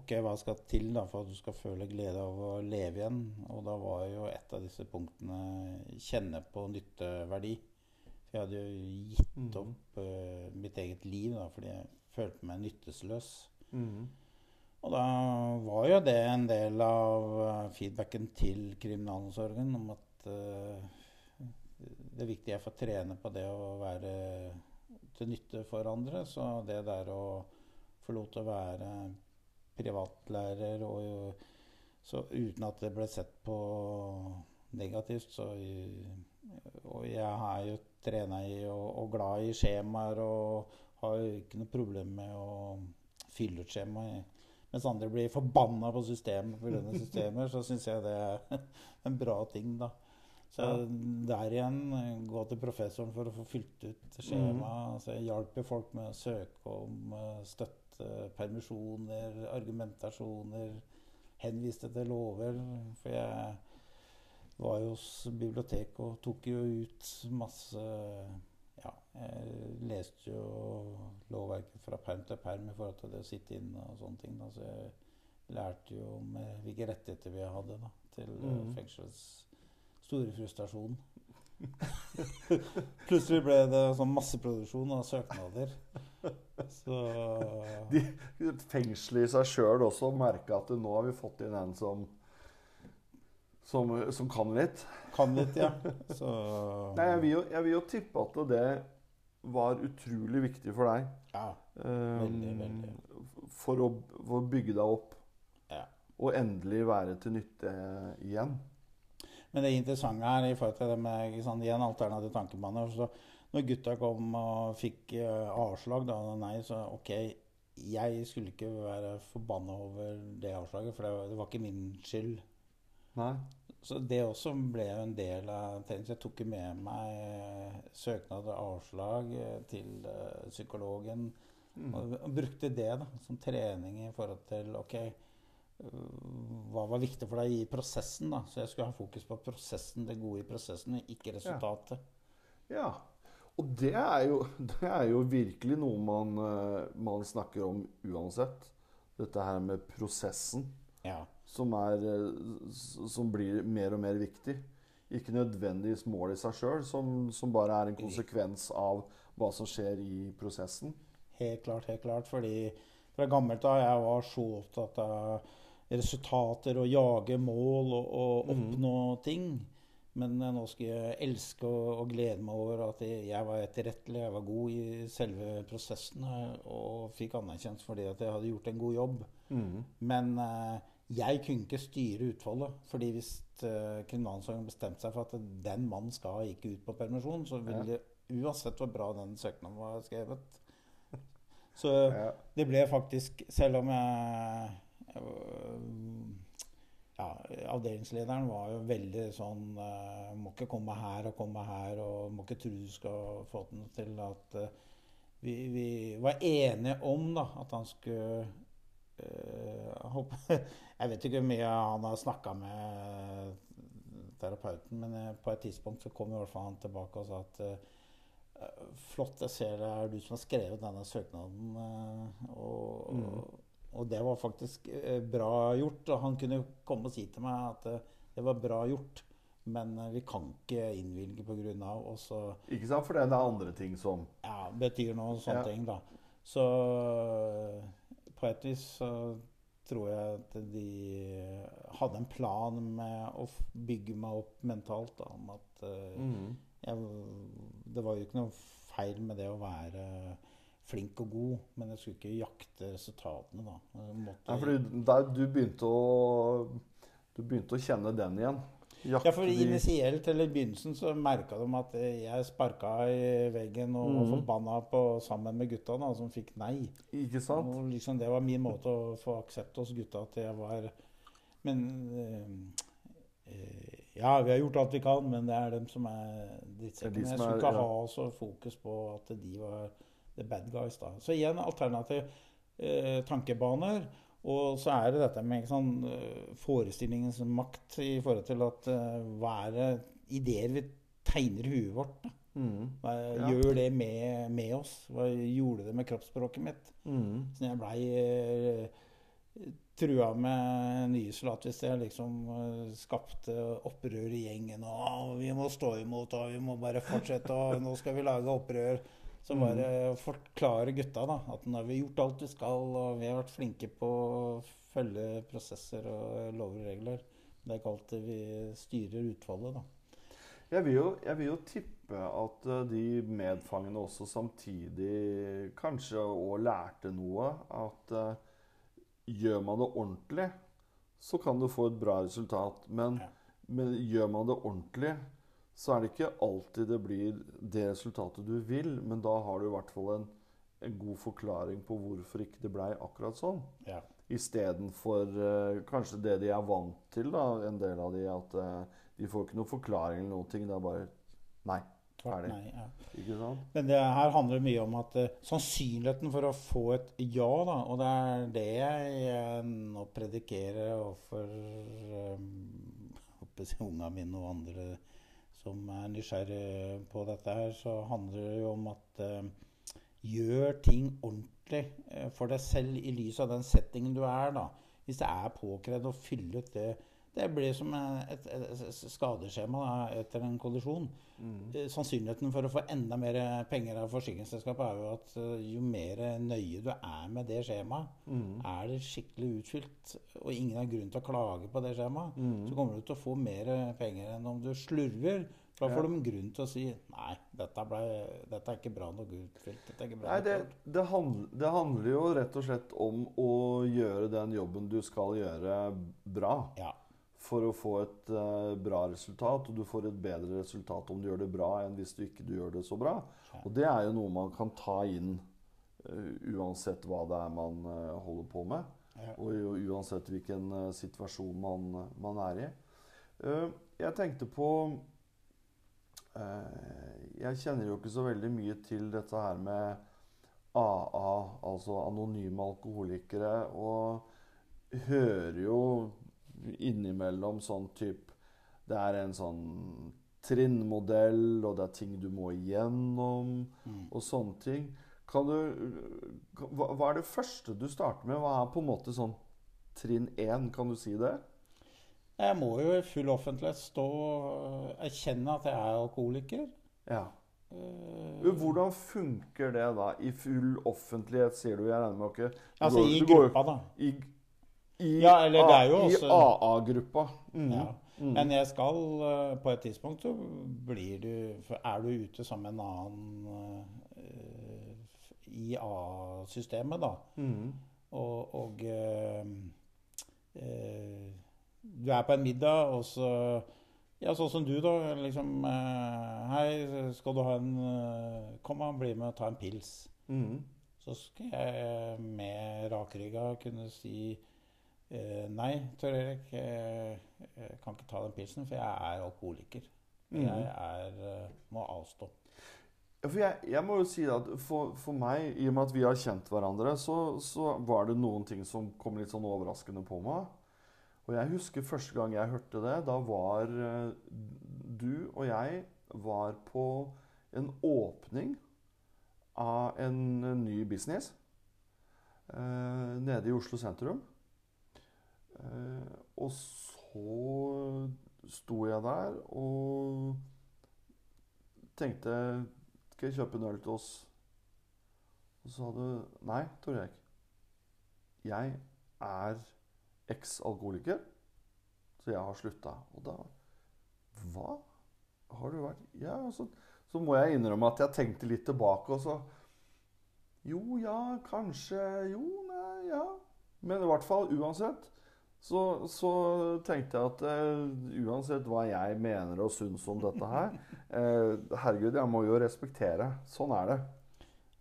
[0.00, 3.20] Ok, hva skal til da for at du skal føle glede av å leve igjen?
[3.52, 7.54] Og da var jo et av disse punktene kjenne på nytteverdi.
[8.28, 9.50] For jeg hadde jo gitt mm.
[9.60, 13.30] opp uh, mitt eget liv da, fordi jeg følte meg nyttesløs.
[13.74, 14.04] Mm.
[14.84, 15.04] Og da
[15.64, 21.04] var jo det en del av eh, feedbacken til kriminalomsorgen om at uh,
[21.80, 24.12] det er viktig jeg får trene på det å være
[25.16, 26.24] til nytte for andre.
[26.28, 27.24] Så det der å
[28.04, 28.90] få lov til å være
[29.78, 31.44] privatlærer og,
[32.04, 33.56] så uten at det ble sett på
[34.76, 35.30] negativt.
[35.32, 35.48] Så,
[36.84, 41.60] og jeg er jo trena i og, og, glad i skjemaer og har jo ikke
[41.60, 42.48] noe problem med å
[43.34, 44.22] fylle ut skjemaer.
[44.74, 46.82] Mens andre blir forbanna på systemet pga.
[46.98, 48.64] systemer, så syns jeg det er
[49.08, 49.92] en bra ting, da.
[50.54, 50.66] Så
[51.26, 51.78] der igjen,
[52.30, 54.68] gå til professoren for å få fylt ut skjema.
[54.92, 55.00] Mm.
[55.02, 60.72] Så jeg hjelper folk med å søke om uh, støtte Eh, permisjoner, argumentasjoner,
[61.36, 62.56] henviste til lover.
[63.02, 63.56] For jeg
[64.58, 67.84] var jo hos biblioteket og tok jo ut masse
[68.84, 70.96] Ja, jeg leste jo
[71.30, 74.34] lovverket fra perm til perm i forhold til det å sitte inne og sånne ting.
[74.40, 74.50] Da.
[74.52, 74.90] Så jeg
[75.56, 78.74] lærte jo om hvilke rettigheter vi hadde da, til mm.
[78.74, 79.22] fengselets
[80.02, 80.98] store frustrasjon.
[83.08, 85.78] Plutselig ble det sånn masseproduksjon av søknader.
[86.70, 86.98] Så
[87.92, 88.02] De,
[88.70, 92.04] fengselet i seg sjøl også merka at nå har vi fått inn en som,
[93.66, 94.84] som, som kan litt.
[95.16, 95.72] kan litt, ja.
[96.18, 96.30] Så
[96.98, 98.66] Nei, jeg vil, jo, jeg vil jo tippe at det
[99.54, 101.08] var utrolig viktig for deg.
[101.34, 101.48] Ja.
[101.82, 103.50] veldig, Veldig, veldig.
[103.54, 103.90] For, å,
[104.20, 105.18] for å bygge deg opp.
[105.72, 105.82] Ja.
[106.22, 107.74] Og endelig være til nytte
[108.24, 108.54] igjen.
[109.54, 113.06] Men det interessante her i forhold til det med ikke sant, igjen alternative tankebaner så
[113.54, 117.10] Når gutta kom og fikk eh, avslag, da, nei, så OK,
[117.86, 121.84] jeg skulle ikke være forbanna over det avslaget, for det var, det var ikke min
[122.02, 122.34] skyld.
[123.20, 123.34] Nei.
[123.84, 126.06] Så det også ble en del av treningen.
[126.08, 130.08] Så jeg tok med meg eh, søknad og avslag eh, til
[130.48, 131.28] psykologen.
[131.74, 131.90] Mm.
[131.90, 134.98] Og, og brukte det da, som trening i forhold til OK,
[136.74, 138.30] hva var viktig for deg i prosessen?
[138.34, 138.44] da?
[138.50, 142.02] Så jeg skulle ha fokus på prosessen, det gode i prosessen, ikke resultatet.
[142.72, 142.88] Ja.
[143.58, 144.40] Og det er jo,
[144.72, 148.70] det er jo virkelig noe man, eh, man snakker om uansett.
[149.18, 150.64] Dette her med prosessen,
[151.04, 151.20] Ja.
[151.46, 154.56] som, er, eh, som blir mer og mer viktig.
[155.14, 159.04] Ikke nødvendigvis mål i seg sjøl, som, som bare er en konsekvens av
[159.38, 160.94] hva som skjer i prosessen.
[161.38, 162.26] Helt klart, helt klart.
[162.30, 162.70] Fordi
[163.14, 165.46] fra gammelt av jeg var så opptatt av
[165.94, 169.46] resultater og jage mål og, og oppnå ting.
[170.20, 174.34] Men eh, nå skal jeg elske og, glede meg over at jeg, var etterrettelig, jeg
[174.36, 178.82] var god i selve prosessen eh, og fikk anerkjennelse fordi at jeg hadde gjort en
[178.84, 179.24] god jobb.
[180.10, 180.76] Men eh,
[181.18, 182.78] jeg kunne ikke styre utfallet.
[182.90, 187.60] fordi hvis kriminalomsorgen bestemte seg for at den mannen skal ikke ut på permisjon, så
[187.62, 188.00] ville det
[188.34, 190.58] uansett hvor bra den søknaden var skrevet
[191.80, 192.30] Så Ja.
[192.56, 194.70] det ble faktisk Selv om jeg
[197.18, 197.28] ja,
[197.74, 202.46] Avdelingslederen var jo veldig sånn uh, Må ikke komme her og komme her, og må
[202.46, 204.68] ikke tro du skal få den til at uh,
[205.44, 205.88] vi, vi
[206.24, 208.46] var enige om da, at han skulle
[209.20, 210.60] uh, jeg
[211.00, 213.54] Jeg vet ikke hvor mye han har snakka med
[214.40, 217.42] terapeuten, men eh, på et tidspunkt så kom i hvert fall han tilbake og sa
[217.44, 217.92] at eh,
[219.10, 221.76] Flott, jeg ser det er du som har skrevet denne søknaden.
[221.76, 223.63] eh, Og,
[223.94, 226.08] og det var faktisk eh, bra gjort.
[226.14, 228.02] Og han kunne komme og si til meg at eh,
[228.34, 229.22] det var bra gjort,
[229.70, 231.94] men eh, vi kan ikke innvilge pga.
[232.74, 233.06] Ikke sant?
[233.06, 235.68] For det er andre ting som ja, betyr noe sånne Ja.
[235.70, 236.00] ting, da.
[236.44, 236.60] Så
[238.36, 239.08] på et vis så
[239.88, 240.84] tror jeg at de
[241.98, 243.46] hadde en plan med å
[243.88, 246.22] bygge meg opp mentalt da, om at eh,
[246.84, 247.04] jeg,
[247.94, 248.54] Det var jo ikke noe
[248.94, 250.04] feil med det å være
[250.84, 253.78] flink og god, men jeg skulle ikke jakte resultatene, da.
[254.12, 256.80] Måtte- Ja, der du begynte å
[257.34, 258.60] Du begynte å kjenne den igjen.
[259.04, 263.96] Jakte Ja, for initielt, eller i begynnelsen, så merka de at jeg sparka i veggen
[263.96, 266.88] og var forbanna på sammen med gutta da, som fikk nei.
[267.12, 267.66] Ikke sant?
[267.66, 270.90] Og liksom Det var min måte å få aksept hos gutta at jeg var
[271.64, 273.56] Men øh,
[274.16, 277.28] Ja, vi har gjort alt vi kan, men det er dem som er Det drittsekkene.
[277.28, 277.82] Jeg skulle ikke ja.
[277.82, 279.90] ha så fokus på at de var
[280.36, 281.12] the bad guys, da.
[281.20, 282.22] Så igjen alternativ
[282.78, 284.06] eh, tankebaner.
[284.44, 286.02] Og så er det dette med sånn,
[286.60, 289.86] forestillingens makt i forhold til at eh, hva er det
[290.36, 290.82] ideer vi
[291.24, 292.18] tegner i huet vårt?
[292.26, 292.32] da?
[292.54, 292.90] Mm.
[293.02, 293.48] Hva Ja.
[293.50, 294.92] gjør det med, med oss?
[295.10, 296.92] Hva gjorde det med kroppsspråket mitt?
[297.08, 297.48] Mm.
[297.56, 298.84] Så jeg blei eh,
[299.98, 303.54] trua med nyhetsinnslag hvis jeg liksom eh, skapte
[303.88, 304.84] opprør i gjengen.
[304.84, 308.50] Og 'Vi må stå imot, og vi må bare fortsette, og nå skal vi lage
[308.60, 309.00] opprør'.
[309.44, 313.18] Så bare å forklare gutta da, at nå har vi gjort alt vi skal, og
[313.20, 314.38] vi har vært flinke på å
[314.94, 317.26] følge prosesser og lover og regler.
[317.64, 318.38] Det er ikke alltid vi
[318.78, 319.84] styrer utfallet, da.
[320.72, 326.64] Jeg vil, jo, jeg vil jo tippe at eh, de medfangene også samtidig kanskje òg
[326.64, 327.50] lærte noe.
[327.68, 328.32] At uh,
[329.28, 330.48] gjør man det ordentlig,
[331.20, 332.88] så kan du få et bra resultat.
[332.88, 333.28] Men, Ja.
[333.68, 335.14] men gjør man det ordentlig,
[335.74, 338.92] så er det ikke alltid det blir det resultatet du vil.
[339.02, 340.26] Men da har du i hvert fall en,
[340.86, 343.58] en god forklaring på hvorfor ikke det blei akkurat sånn.
[343.88, 344.00] Ja.
[344.34, 349.02] Istedenfor uh, kanskje det de er vant til, da, en del av de, at uh,
[349.18, 350.68] de får ikke noe forklaring eller noen ting.
[350.70, 351.04] Det er bare
[351.70, 351.82] nei.
[352.24, 352.48] Ferdig.
[352.54, 352.84] Nei, ja.
[353.20, 353.64] Ikke sant?
[353.74, 357.74] Men det her handler mye om at uh, sannsynligheten for å få et ja, da,
[357.84, 361.52] og det er det jeg eh, nå predikerer overfor
[362.38, 362.46] um,
[363.84, 364.86] unga mine og andre
[365.64, 369.46] som er nysgjerrig på dette her, så handler det jo om at eh,
[370.34, 374.68] gjør ting ordentlig eh, for deg selv i lys av den settingen du er, da.
[375.04, 376.90] Hvis det er påkrevd å fylle ut det
[377.34, 381.08] Det blir som et, et, skadeskjema da, etter en kollisjon.
[381.34, 381.88] Mm.
[381.90, 386.22] Sannsynligheten for å få enda mer penger av forsikringsselskapet er jo at eh, jo mer
[386.38, 388.22] nøye du er med det skjemaet,
[388.70, 392.78] er det skikkelig utfylt, og ingen har grunn til å klage på det skjemaet, så
[392.78, 395.46] kommer du til å få mer penger enn om du slurver.
[395.74, 398.02] Da får de grunn til å si nei, dette, ble,
[398.46, 399.88] dette er ikke bra nok utfylt.
[399.90, 404.54] Er Nei, det, det, handler, det handler jo rett og slett om å gjøre den
[404.54, 405.80] jobben du skal gjøre,
[406.36, 406.54] bra.
[406.78, 406.92] Ja.
[407.44, 409.68] For å få et eh, bra resultat.
[409.68, 412.46] Og du får et bedre resultat om du gjør det bra, enn hvis du ikke
[412.46, 413.18] du gjør det så bra.
[413.62, 417.84] Og det er jo noe man kan ta inn eh, uansett hva det er man
[417.90, 418.92] eh, holder på med.
[419.38, 421.84] Og uansett hvilken situasjon man,
[422.18, 422.64] man er i.
[424.00, 424.66] Jeg tenkte på
[426.34, 430.02] Jeg kjenner jo ikke så veldig mye til dette her med
[430.74, 431.30] AA,
[431.70, 435.78] altså anonyme alkoholikere, og hører jo
[436.78, 438.32] innimellom sånn type
[438.88, 440.12] Det er en sånn
[440.44, 444.08] trinnmodell, og det er ting du må igjennom, Mm.
[444.12, 444.94] og sånne ting.
[445.26, 445.98] Kan du,
[446.54, 448.36] hva, hva er det første du starter med?
[448.36, 449.34] Hva er på en måte sånn
[449.96, 450.70] trinn én?
[450.72, 451.40] Kan du si det?
[452.38, 456.68] Jeg må jo i full offentlighet stå og erkjenne at jeg er alkoholiker.
[457.08, 457.24] Ja.
[457.72, 460.14] Eh, Hvordan funker det da?
[460.20, 461.84] I full offentlighet, sier du?
[461.88, 463.78] Jeg regner med ikke du Altså går- i gruppa, går- da.
[463.98, 464.14] I,
[464.98, 465.56] i, Ja, I
[466.22, 467.28] AA-gruppa.
[467.52, 467.70] Mm.
[467.72, 467.86] Ja.
[468.18, 470.34] Men jeg skal eh, På et tidspunkt så
[470.86, 471.54] blir du
[471.84, 473.84] Er du ute som en annen uh,
[475.46, 477.10] i A-systemet, da.
[477.36, 477.72] Mm.
[478.10, 479.46] Og, og uh,
[480.56, 481.30] uh,
[481.82, 483.60] Du er på en middag, og så
[484.22, 485.14] Ja, sånn som du, da.
[485.20, 485.66] Liksom
[486.54, 487.74] Hei, skal du ha en
[488.62, 490.08] Kom og bli med og ta en pils.
[490.28, 490.62] Mm.
[491.04, 494.38] Så skal jeg med rakrygga kunne si
[495.14, 497.18] eh, nei, Tor Erik, eh,
[497.56, 499.84] jeg kan ikke ta den pilsen, for jeg er alkoholiker.
[500.30, 500.42] Mm.
[500.42, 502.30] Jeg er, eh, må avstå.
[503.24, 506.18] Jeg, jeg må jo si at for, for meg, i og med at vi har
[506.20, 510.50] kjent hverandre, så, så var det noen ting som kom litt sånn overraskende på meg.
[511.24, 512.98] Og jeg husker første gang jeg hørte det.
[513.06, 514.10] Da var eh,
[515.00, 515.84] du og jeg
[516.24, 516.86] var på
[517.56, 518.54] en åpning
[519.56, 521.30] av en, en ny business
[522.52, 524.20] eh, nede i Oslo sentrum.
[525.60, 528.08] Eh, og så
[528.50, 530.34] sto jeg der og
[531.96, 532.32] tenkte
[533.12, 534.08] Skal jeg kjøpe en øl til oss?
[535.62, 536.06] Og så sa du
[536.44, 537.06] Nei, Tor.
[538.44, 538.74] Jeg
[539.24, 539.60] er
[540.28, 541.20] eks-alkoholiker,
[542.24, 542.92] så jeg har slutta.
[543.14, 543.36] Og da
[544.52, 544.74] Hva?
[545.54, 546.66] Har du vært Ja, så,
[547.08, 549.38] så må jeg innrømme at jeg tenkte litt tilbake, og så
[550.68, 552.02] Jo, ja, kanskje
[552.34, 553.24] Jo, nei, ja.
[553.84, 555.10] Men i hvert fall, uansett,
[555.64, 555.80] så,
[556.12, 556.30] så
[556.84, 561.54] tenkte jeg at uh, uansett hva jeg mener og syns om dette her uh,
[561.86, 563.30] Herregud, jeg må jo respektere.
[563.48, 563.96] Sånn er det.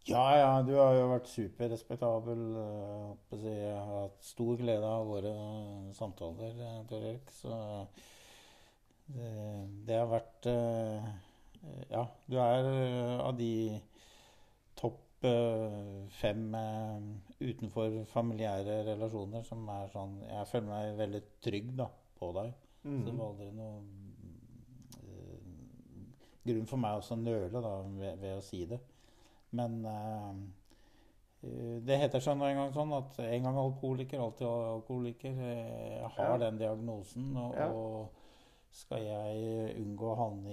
[0.10, 2.42] Ja, ja, du har jo vært superrespektabel.
[2.58, 3.48] Uh, si.
[3.48, 5.34] Jeg har hatt stor glede av våre
[5.96, 7.32] samtaler, Tor Erik.
[7.32, 7.56] Så
[9.14, 9.32] det,
[9.88, 10.52] det har vært
[11.92, 12.68] Ja, du er
[13.24, 13.80] av de
[14.80, 15.00] topp
[16.20, 16.44] fem
[17.44, 21.88] utenfor familiære relasjoner som er sånn Jeg føler meg veldig trygg da,
[22.20, 22.54] på deg.
[22.84, 23.78] Så det var aldri noe
[25.04, 25.40] eh,
[26.48, 28.80] grunn for meg også å nøle da, ved, ved å si det.
[29.56, 30.34] Men eh,
[31.48, 35.40] eh, det heter seg nå en gang sånn at en gang alkoholiker, alltid alkoholiker.
[35.44, 36.38] Jeg har Ja.
[36.48, 37.70] den diagnosen, og, Ja.
[37.72, 38.10] og
[38.74, 40.50] skal jeg unngå å havne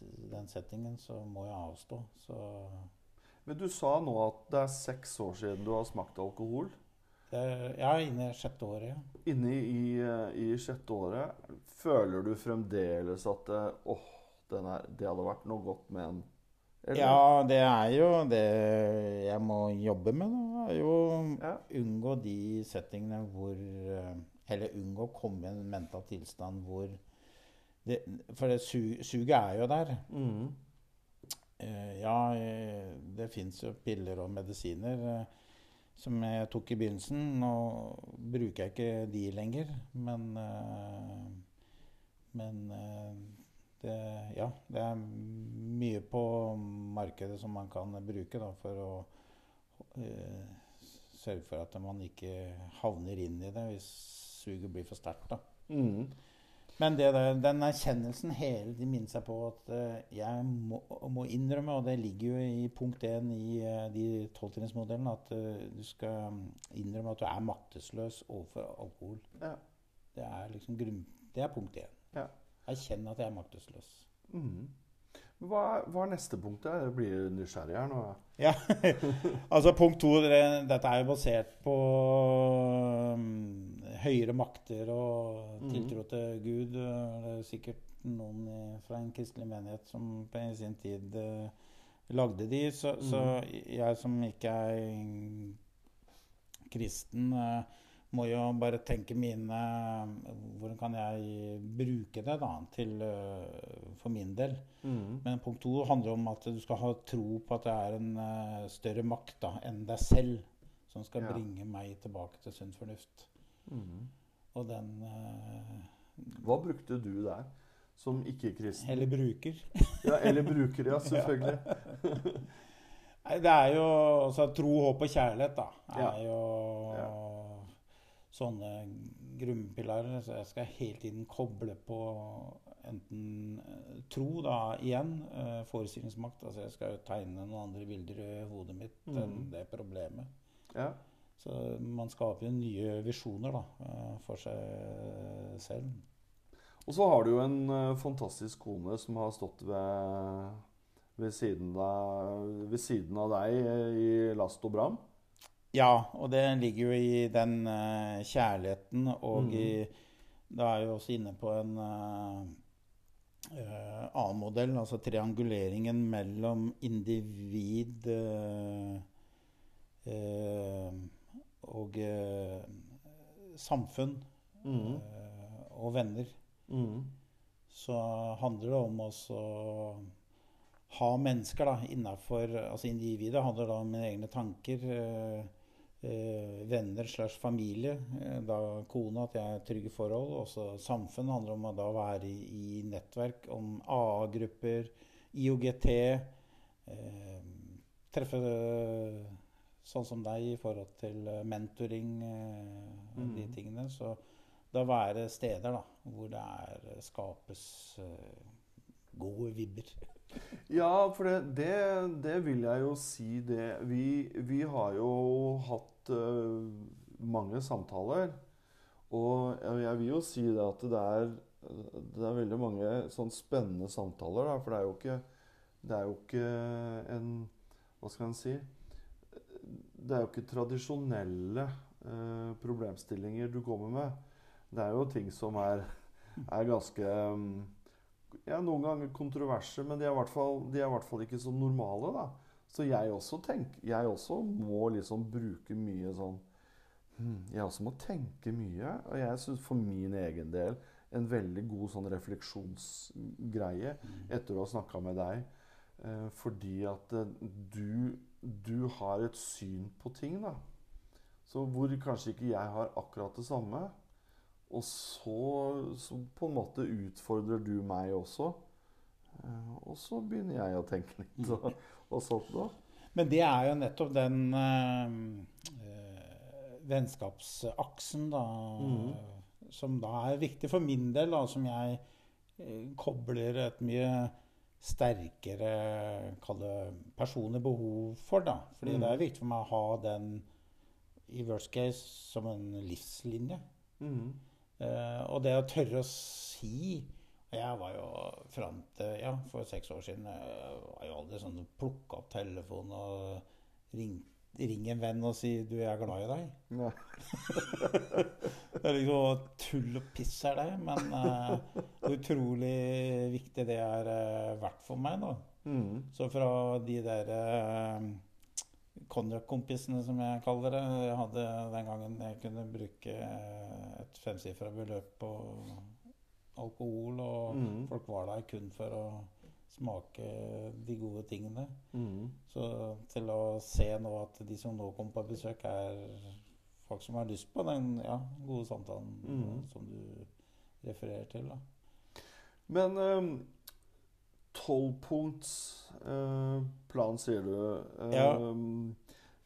[0.00, 1.98] i den settingen, så må jeg avstå.
[2.26, 2.36] Så
[3.44, 6.70] Men du sa nå at det er seks år siden du har smakt alkohol.
[7.34, 9.22] Ja, inne i sjette året, ja.
[9.32, 11.48] Inne i, eh, i sjette året,
[11.80, 14.04] føler du fremdeles at eh, åh,
[14.52, 16.22] den er, det hadde vært noe godt med en
[16.84, 17.00] Eller?
[17.00, 18.42] Ja, det er jo det
[19.26, 20.30] jeg må jobbe med.
[20.30, 20.64] Da.
[20.70, 20.94] er jo
[21.40, 21.54] Ja.
[21.80, 22.36] unngå de
[22.68, 24.14] settingene hvor eh,
[24.52, 26.86] Eller unngå å komme i en mental tilstand hvor
[27.88, 28.02] det,
[28.36, 29.96] For det su suget er jo der.
[30.10, 30.54] Mhm.
[31.64, 35.52] Eh, ja, eh, det fins jo piller og medisiner eh,
[35.96, 37.22] som jeg tok i begynnelsen.
[37.40, 37.52] Nå
[38.34, 40.32] bruker jeg ikke de lenger, men
[42.34, 42.56] Men
[43.80, 43.92] det,
[44.34, 46.22] ja, det er mye på
[46.96, 48.88] markedet som man kan bruke da, for å
[51.14, 52.32] sørge for at man ikke
[52.80, 53.86] havner inn i det hvis
[54.42, 55.30] suget blir for sterkt.
[55.30, 55.38] da.
[56.82, 60.80] Men det den erkjennelsen hele de minner seg på at eh, jeg må,
[61.14, 65.68] må innrømme, og det ligger jo i punkt 1 i eh, de tolvtrinnsmodellene, at eh,
[65.70, 66.40] du skal
[66.74, 69.20] innrømme at du er maktesløs overfor alkohol.
[69.42, 69.54] Ja.
[70.16, 71.04] Det er liksom grunn...
[71.34, 71.94] Det er punkt én.
[72.14, 72.26] Ja.
[72.70, 73.94] Erkjenne at jeg er maktesløs.
[74.32, 74.66] Mhm.
[75.40, 76.72] Hva, hva er neste punktet?
[76.72, 78.02] Jeg blir nysgjerrig her nå.
[78.40, 78.52] Ja,
[79.54, 81.74] altså punkt to Dette er jo basert på
[83.14, 85.70] um, høyere makter og Mhm.
[85.70, 86.72] tiltro til Gud.
[86.74, 86.86] Det
[87.38, 91.48] er sikkert noen i- fra en kristelig menighet som på en sin tid eh,
[92.10, 92.70] lagde de.
[92.72, 93.20] Så, så
[93.68, 95.52] jeg som ikke er
[96.72, 97.62] kristen, eh,
[98.14, 99.58] må jo bare tenke mine
[100.60, 104.54] Hvordan kan jeg bruke det da til eh, for min del?
[104.82, 105.20] Mm.
[105.24, 108.10] Men punkt to handler om at du skal ha tro på at det er en
[108.24, 110.38] eh, større makt da, enn deg selv
[110.94, 111.32] som skal Ja.
[111.34, 113.26] bringe meg tilbake til sunn fornuft.
[113.70, 114.04] Mm.
[114.54, 115.80] Og den uh,
[116.46, 117.44] Hva brukte du der,
[117.98, 118.90] som ikke-kristen?
[118.94, 119.56] Eller bruker.
[120.06, 121.58] Ja, eller bruker, ja, selvfølgelig.
[123.24, 123.84] Nei, det er jo
[124.26, 125.66] altså, Tro, håp og kjærlighet, da.
[125.96, 126.10] Er Ja.
[126.28, 126.38] jo
[128.34, 128.70] sånne
[129.38, 130.20] grunnpilarer.
[130.26, 131.98] Så jeg skal hele tiden koble på
[132.84, 135.14] enten eh, tro, da igjen.
[135.32, 136.42] eh, forestillingsmakt.
[136.44, 139.50] Altså jeg skal jo tegne noen andre bilder i hodet mitt enn Mhm.
[139.52, 140.26] det problemet.
[140.74, 140.90] Ja.
[141.38, 145.90] Så man skaper jo nye visjoner da, eh, for seg selv.
[146.86, 150.50] Og så har du jo en fantastisk kone som har stått ved,
[151.16, 153.54] ved, siden av, ved siden av deg
[153.96, 154.98] i last og bram.
[155.74, 159.54] Ja, og det ligger jo i den uh, kjærligheten, og mm.
[159.58, 159.68] i
[160.54, 162.44] Da er vi også inne på en uh,
[163.50, 168.06] uh, annen modell, altså trianguleringen mellom individ
[171.64, 171.96] og
[173.56, 174.12] samfunn
[174.62, 174.94] mm.
[175.80, 176.28] og venner.
[176.68, 177.02] Mm.
[177.72, 177.96] Så
[178.38, 179.88] handler det om også å
[181.00, 184.84] ha mennesker da, innafor Altså individet handler da om mine egne tanker.
[186.04, 187.92] Eh, venner slash familie.
[188.20, 190.34] Eh, da kone, at jeg er trygge forhold.
[190.42, 194.90] Også samfunn handler om å da være i, i nettverk om AA-grupper,
[195.40, 195.88] IOGT.
[196.92, 197.38] Eh,
[198.12, 198.42] treffe
[199.84, 203.86] sånn som deg i forhold til eh, mentoring eh, og de tingene.
[203.88, 204.12] Så
[204.74, 205.80] da være steder da,
[206.12, 207.64] hvor det er, skapes
[208.04, 208.52] eh,
[209.16, 209.94] gode vibber.
[210.72, 211.74] Ja, for det, det,
[212.24, 213.68] det vil jeg jo si det.
[213.86, 215.10] Vi, vi har jo
[215.68, 218.32] hatt eh, mange samtaler.
[219.14, 221.26] Og jeg, vil jo si det at det er,
[222.16, 224.50] det er veldig mange sånn spennende samtaler.
[224.50, 225.18] Da, for det er jo ikke,
[225.84, 226.48] det er jo ikke
[227.16, 227.34] en
[228.00, 228.52] Hva skal en si?
[230.04, 231.62] Det er jo ikke tradisjonelle
[232.04, 234.18] uh, problemstillinger du kommer med.
[234.68, 235.86] Det er jo ting som er,
[236.44, 237.62] er ganske um,
[238.44, 242.26] ja, noen ganger kontroverser, men de er i hvert fall ikke så normale, da.
[242.74, 246.40] Så jeg også tenker, jeg også må liksom bruke mye sånn
[247.20, 248.96] hmm, Jeg også må tenke mye.
[249.12, 250.78] Og jeg syns for min egen del
[251.14, 253.92] en veldig god sånn refleksjonsgreie
[254.34, 255.44] etter å ha snakka med deg.
[256.02, 257.34] Eh, fordi at eh,
[257.74, 260.56] du, du har et syn på ting, da.
[261.46, 263.84] Så hvor kanskje ikke jeg har akkurat det samme.
[264.74, 268.50] Og så, så på en måte utfordrer du meg også.
[269.44, 271.70] Eh, og så begynner jeg å tenke litt og,
[272.10, 272.70] og sånt noe.
[273.14, 275.18] Men det er jo nettopp den eh,
[276.90, 278.44] vennskapsaksen, da.
[278.80, 279.12] mm.
[279.74, 281.98] Som da er viktig for min del, da, som jeg
[282.62, 284.10] eh, kobler et mye
[284.84, 286.72] sterkere kalle
[287.16, 288.44] personlig behov for.
[288.46, 288.58] da.
[288.78, 289.00] Fordi mm.
[289.00, 290.34] det er viktig for meg å ha den
[291.34, 292.02] i worst case
[292.32, 293.58] som en livslinje.
[294.04, 294.34] Mm.
[294.84, 296.98] Eh, og det å tørre å si
[297.56, 298.06] Jeg var jo
[298.54, 302.94] fram til Ja, for seks år siden jeg var jo aldri sånn plukka opp telefonen
[302.98, 306.50] og ringte ring en venn og si 'du, jeg er glad i deg'.
[306.78, 306.90] Ja.
[308.84, 311.54] Det er liksom tull og piss er det, men uh,
[312.10, 315.32] utrolig viktig det er uh, vært for meg, da.
[315.64, 316.02] Mm.
[316.12, 316.50] Så fra
[316.84, 318.10] de der uh,
[319.08, 324.70] konjakkkompisene, som jeg kaller det Jeg hadde den gangen jeg kunne bruke eh, et femsifra
[324.74, 325.30] beløp på
[326.56, 327.88] alkohol, og mm.
[327.88, 329.24] folk var der kun for å
[329.74, 330.26] smake
[330.86, 331.66] de gode tingene.
[331.92, 332.30] Mm.
[332.52, 335.94] Så til å se nå at de som nå kommer på besøk, er
[336.88, 339.62] folk som har lyst på den ja, gode samtalen mm.
[339.72, 340.00] som du
[340.88, 341.44] refererer til.
[341.50, 341.56] da.
[342.66, 343.46] Men um,
[344.54, 347.82] tolvpunktsplan, sier du.
[348.14, 348.36] Ja.
[348.38, 348.96] Um,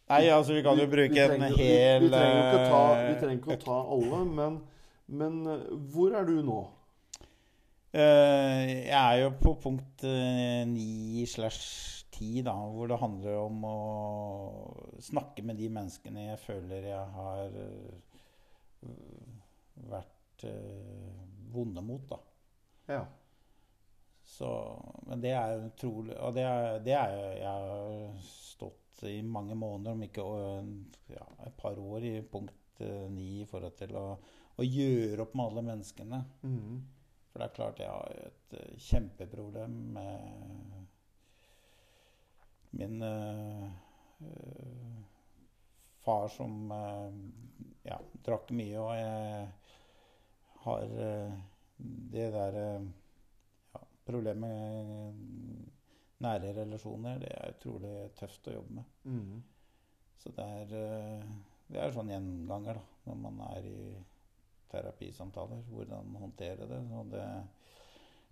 [0.08, 2.84] Nei, altså vi kan jo bruke vi en trenger- hel vi, vi, trenger ikke ta,
[2.96, 4.64] vi eh, å ta alle, men,
[5.20, 6.60] men eh, hvor er du nå?
[7.98, 13.64] Eh, jeg er jo på punkt eh, ni slash ti, da, hvor det handler om
[13.66, 13.78] å
[15.02, 18.92] snakke med de menneskene jeg føler jeg har eh,
[19.90, 20.46] vært
[21.50, 22.18] vonde mot, da.
[22.92, 23.00] Ja.
[24.28, 24.48] Så,
[25.08, 29.96] men det er utrolig Og det er, det er Jeg har stått i mange måneder,
[29.96, 30.26] om ikke
[31.14, 34.04] ja, et par år, i punkt ni i forhold til å,
[34.60, 36.22] å gjøre opp med alle menneskene.
[36.44, 36.78] Mhm.
[37.38, 40.86] For det er klart jeg har et eh, kjempeproblem med
[42.80, 43.68] min øh,
[46.02, 47.20] far som øh,
[47.86, 49.52] ja, drakk mye, og jeg
[50.64, 50.82] har
[52.10, 55.64] det der ja, Problemet med
[56.18, 58.84] nære relasjoner, det er utrolig tøft å jobbe med.
[59.04, 59.42] Mm.
[60.18, 61.22] Så det er,
[61.70, 63.80] det er sånn gjenganger da, når man er i
[64.70, 66.80] terapisamtaler, hvordan håndtere det.
[66.92, 67.24] Og det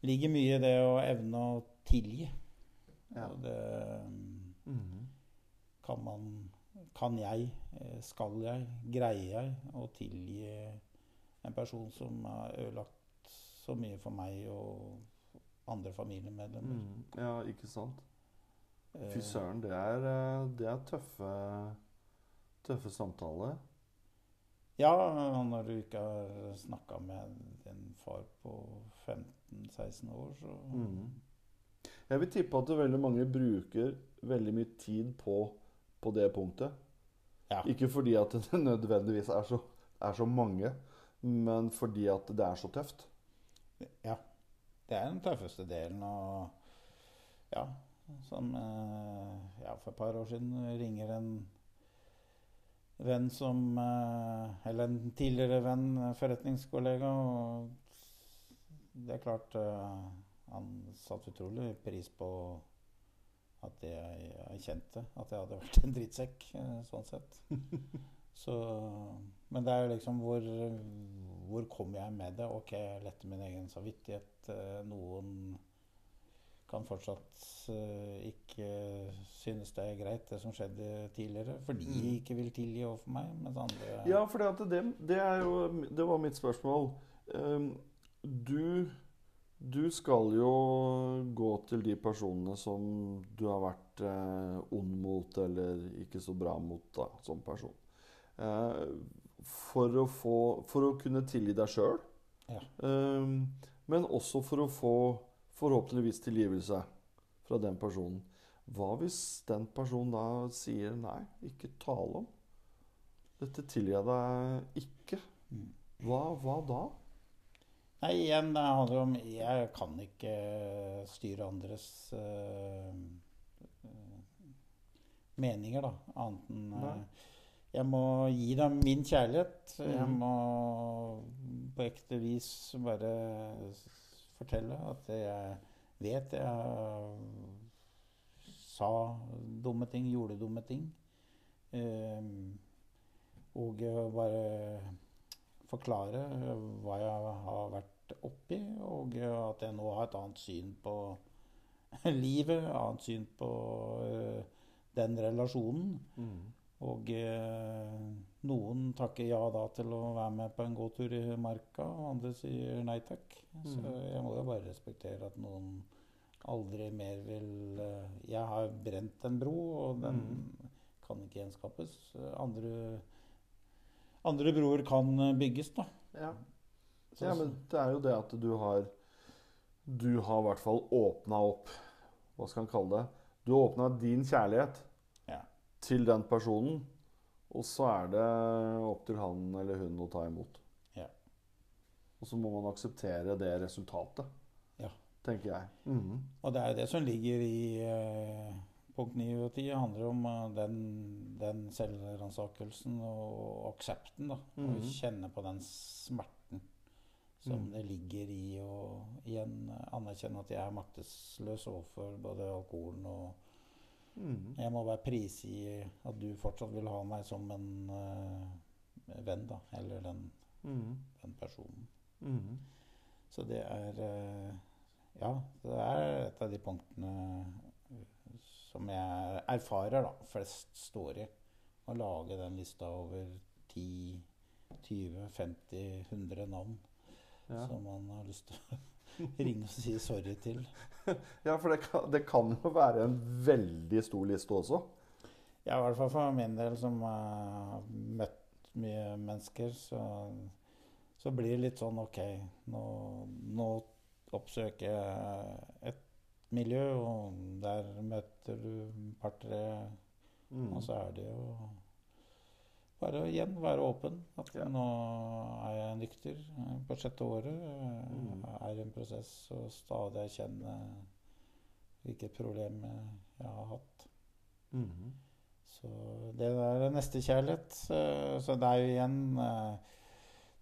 [0.03, 2.29] ligger mye i det å evne å tilgi.
[3.15, 3.27] Ja.
[3.29, 3.57] Og det
[4.67, 5.07] Mhm.
[5.87, 6.51] kan man
[6.95, 10.45] Kan jeg, eh, skal jeg, greier jeg å tilgi
[11.45, 12.91] en person som har ødelagt
[13.65, 14.99] så mye for meg og
[15.69, 16.75] andre familiemedlemmer?
[16.75, 17.05] Mm.
[17.17, 18.03] Ja, ikke sant?
[18.95, 21.77] Eh, Fy søren, det er, eh, det er tøffe,
[22.65, 23.57] tøffe samtaler.
[24.79, 24.93] Ja,
[25.43, 28.59] når du ikke har snakka med din far på
[29.07, 31.07] 15-16 år, så mm.
[32.11, 35.39] Jeg vil tippe at veldig mange bruker veldig mye tid på,
[36.01, 36.75] på det punktet.
[37.51, 37.63] Ja.
[37.67, 39.59] Ikke fordi at det nødvendigvis er så,
[40.01, 40.73] er så mange,
[41.21, 43.09] men fordi at det er så tøft.
[44.05, 44.15] Ja.
[44.89, 46.03] Det er den tøffeste delen.
[46.03, 46.49] Og
[47.53, 47.65] ja,
[48.23, 51.31] som eh, ja, for et par år siden ringer en
[52.97, 57.69] venn som eh, Eller en tidligere venn, eh, forretningskollega, og
[59.07, 60.07] det er klart eh,
[60.53, 62.31] Han satte utrolig pris på
[63.67, 66.45] at jeg, kjente at jeg hadde vært en drittsekk,
[66.87, 67.39] sånn sett.
[68.43, 68.53] Så,
[69.51, 70.45] men det er jo liksom hvor,
[71.49, 72.47] hvor kom jeg med det?
[72.47, 74.51] Ok, jeg letter min egen samvittighet.
[74.87, 75.57] Noen
[76.69, 78.69] kan fortsatt eh, ikke
[79.39, 82.15] synes det er greit, det som skjedde tidligere, fordi de Mm.
[82.21, 83.27] ikke vil tilgi overfor meg.
[83.43, 86.91] Mens andre Ja, for det, det, det jo Det var mitt spørsmål.
[87.35, 87.77] Um,
[88.23, 88.89] du
[89.63, 90.51] Du skal jo
[91.35, 96.59] gå til de personene som du har vært eh, ond mot eller ikke så bra
[96.59, 97.73] mot da, som person.
[98.39, 98.83] Eh,
[99.43, 101.97] for, å få, for å kunne tilgi deg sjøl,
[102.49, 102.61] Ja.
[103.87, 104.93] men også for å få
[105.57, 106.83] forhåpentligvis tilgivelse
[107.47, 108.21] fra den personen.
[108.75, 112.27] Hva hvis den personen da sier nei, ikke tale om?
[113.41, 115.19] Dette tilgir jeg deg ikke.
[115.55, 115.69] Mm.
[116.07, 116.81] Hva, hva da?
[118.03, 120.33] Nei, igjen, det handler om Jeg kan ikke
[121.09, 122.93] styre andres eh,
[125.41, 125.93] meninger, da.
[126.17, 127.25] Annet enn uh,
[127.77, 128.03] Jeg må
[128.33, 129.75] gi dem min kjærlighet.
[129.79, 130.19] Jeg Mhm.
[130.21, 130.35] må
[131.77, 132.49] på ekte vis
[132.81, 133.11] bare
[134.39, 135.57] fortelle at jeg
[136.05, 137.17] vet jeg
[138.77, 138.91] sa
[139.65, 140.85] dumme ting, gjorde dumme ting.
[141.77, 142.59] Ehm,
[143.57, 144.43] og eh, bare
[145.71, 146.25] forklare
[146.85, 150.97] hva jeg har vært oppi, og at jeg nå har et annet syn på
[152.27, 153.51] livet, annet syn på
[154.05, 154.45] eh,
[154.97, 155.97] den relasjonen.
[156.87, 157.97] Og eh,
[158.47, 162.33] noen takker ja da til å være med på en gåtur i marka, og andre
[162.35, 163.37] sier nei takk.
[163.65, 163.93] Så Mhm.
[164.13, 165.83] jeg må jo bare respektere at noen
[166.47, 169.55] aldri mer vil eh, Jeg har brent en bro,
[169.89, 170.69] og den Mhm.
[171.07, 171.97] kan ikke gjenskapes.
[172.39, 173.01] Andre,
[174.25, 175.85] andre broer kan eh, bygges, da.
[176.15, 176.33] Ja.
[177.21, 178.87] Ja, men det er jo det at du har
[179.89, 181.69] Du har i hvert fall åpna opp
[182.37, 183.07] Hva skal en kalle det?
[183.47, 184.81] Du har åpna din kjærlighet
[185.29, 185.39] Ja.
[185.81, 186.85] til den personen,
[187.57, 188.25] og så er det
[188.87, 190.59] opp til han eller hun å ta imot.
[190.97, 191.07] Ja.
[192.21, 194.27] Og så må man akseptere det resultatet,
[194.79, 194.91] Ja.
[195.25, 195.69] tenker jeg.
[195.85, 196.21] Mhm.
[196.43, 198.55] Og det er det som ligger i eh,
[198.97, 199.67] punkt 9 og 10.
[199.71, 200.77] Det handler om eh, den,
[201.41, 204.29] den selvransakelsen og aksepten.
[204.29, 204.35] da.
[204.57, 204.83] Å Mhm.
[204.83, 206.61] kjenne på den smerten
[207.47, 207.71] som mm.
[207.73, 213.35] det ligger i å igjen anerkjenne at jeg er maktesløs overfor både alkoholen og
[214.17, 214.55] Mhm.
[214.59, 219.59] Jeg må være prisgi at du fortsatt vil ha meg som en uh, venn, da.
[219.79, 220.23] Eller den,
[220.63, 220.97] mm.
[221.23, 221.89] den personen.
[222.21, 222.57] Mm.
[223.31, 224.55] Så det er uh,
[225.21, 227.13] Ja, det er et av de punktene
[227.91, 228.33] eh,
[228.69, 231.29] som jeg erfarer da, flest står i.
[231.89, 233.31] Å lage den lista over
[233.73, 234.19] 10,
[234.83, 236.77] 20, 50, 100 navn
[237.49, 237.67] Ja.
[237.69, 238.81] som man har lyst til å
[239.47, 240.61] ringe og si sorry til.
[241.47, 244.81] ja, for det kan, det kan jo være en veldig stor liste også.
[245.67, 250.01] Ja, i hvert fall for min del som har møtt mye mennesker, så,
[251.19, 252.19] så blir det litt sånn OK,
[252.71, 252.83] nå,
[253.57, 253.69] nå
[254.37, 256.03] oppsøker jeg et
[256.55, 259.63] miljø, og der møter du et par-tre,
[260.47, 260.77] Mm.
[260.77, 261.55] og så er det jo
[263.01, 264.21] bare igjen være åpen.
[264.39, 264.65] At Ja.
[264.65, 264.85] nå
[265.69, 267.61] er jeg nykter eh, på sjette året.
[267.63, 268.45] eh, Mm.
[268.61, 270.77] Er i en prosess og stadig erkjenne
[272.05, 273.07] hvilket problem eh,
[273.41, 274.07] jeg har hatt.
[274.73, 275.13] Mhm.
[275.67, 275.89] Så
[276.39, 277.91] det er nestekjærlighet.
[277.91, 279.77] eh, Så det er jo igjen eh,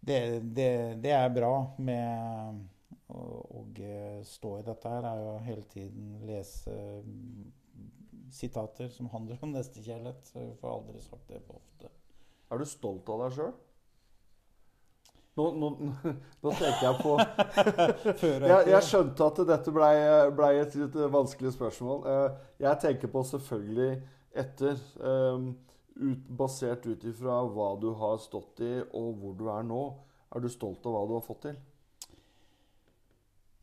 [0.06, 0.20] det,
[0.56, 2.64] det, det er bra med
[3.08, 3.20] å,
[3.60, 6.74] å eh, stå i dette her, er jo hele tiden lese
[7.04, 7.52] mm,
[8.32, 10.26] sitater som handler om nestekjærlighet.
[10.32, 11.90] Så jeg får aldri sagt det for ofte.
[12.54, 13.52] Er du stolt av deg sjøl?
[15.34, 15.68] Nå, nå,
[16.46, 17.16] nå tenker jeg på
[18.52, 19.94] jeg, jeg skjønte at dette blei
[20.38, 22.04] ble et litt vanskelig spørsmål.
[22.06, 23.92] Eh, Jeg tenker på selvfølgelig
[24.44, 24.78] etter.
[25.02, 25.52] eh,
[25.94, 29.82] Ut, basert ut ifra hva du har stått i, og hvor du er nå.
[30.34, 31.60] Er du stolt av hva du har fått til?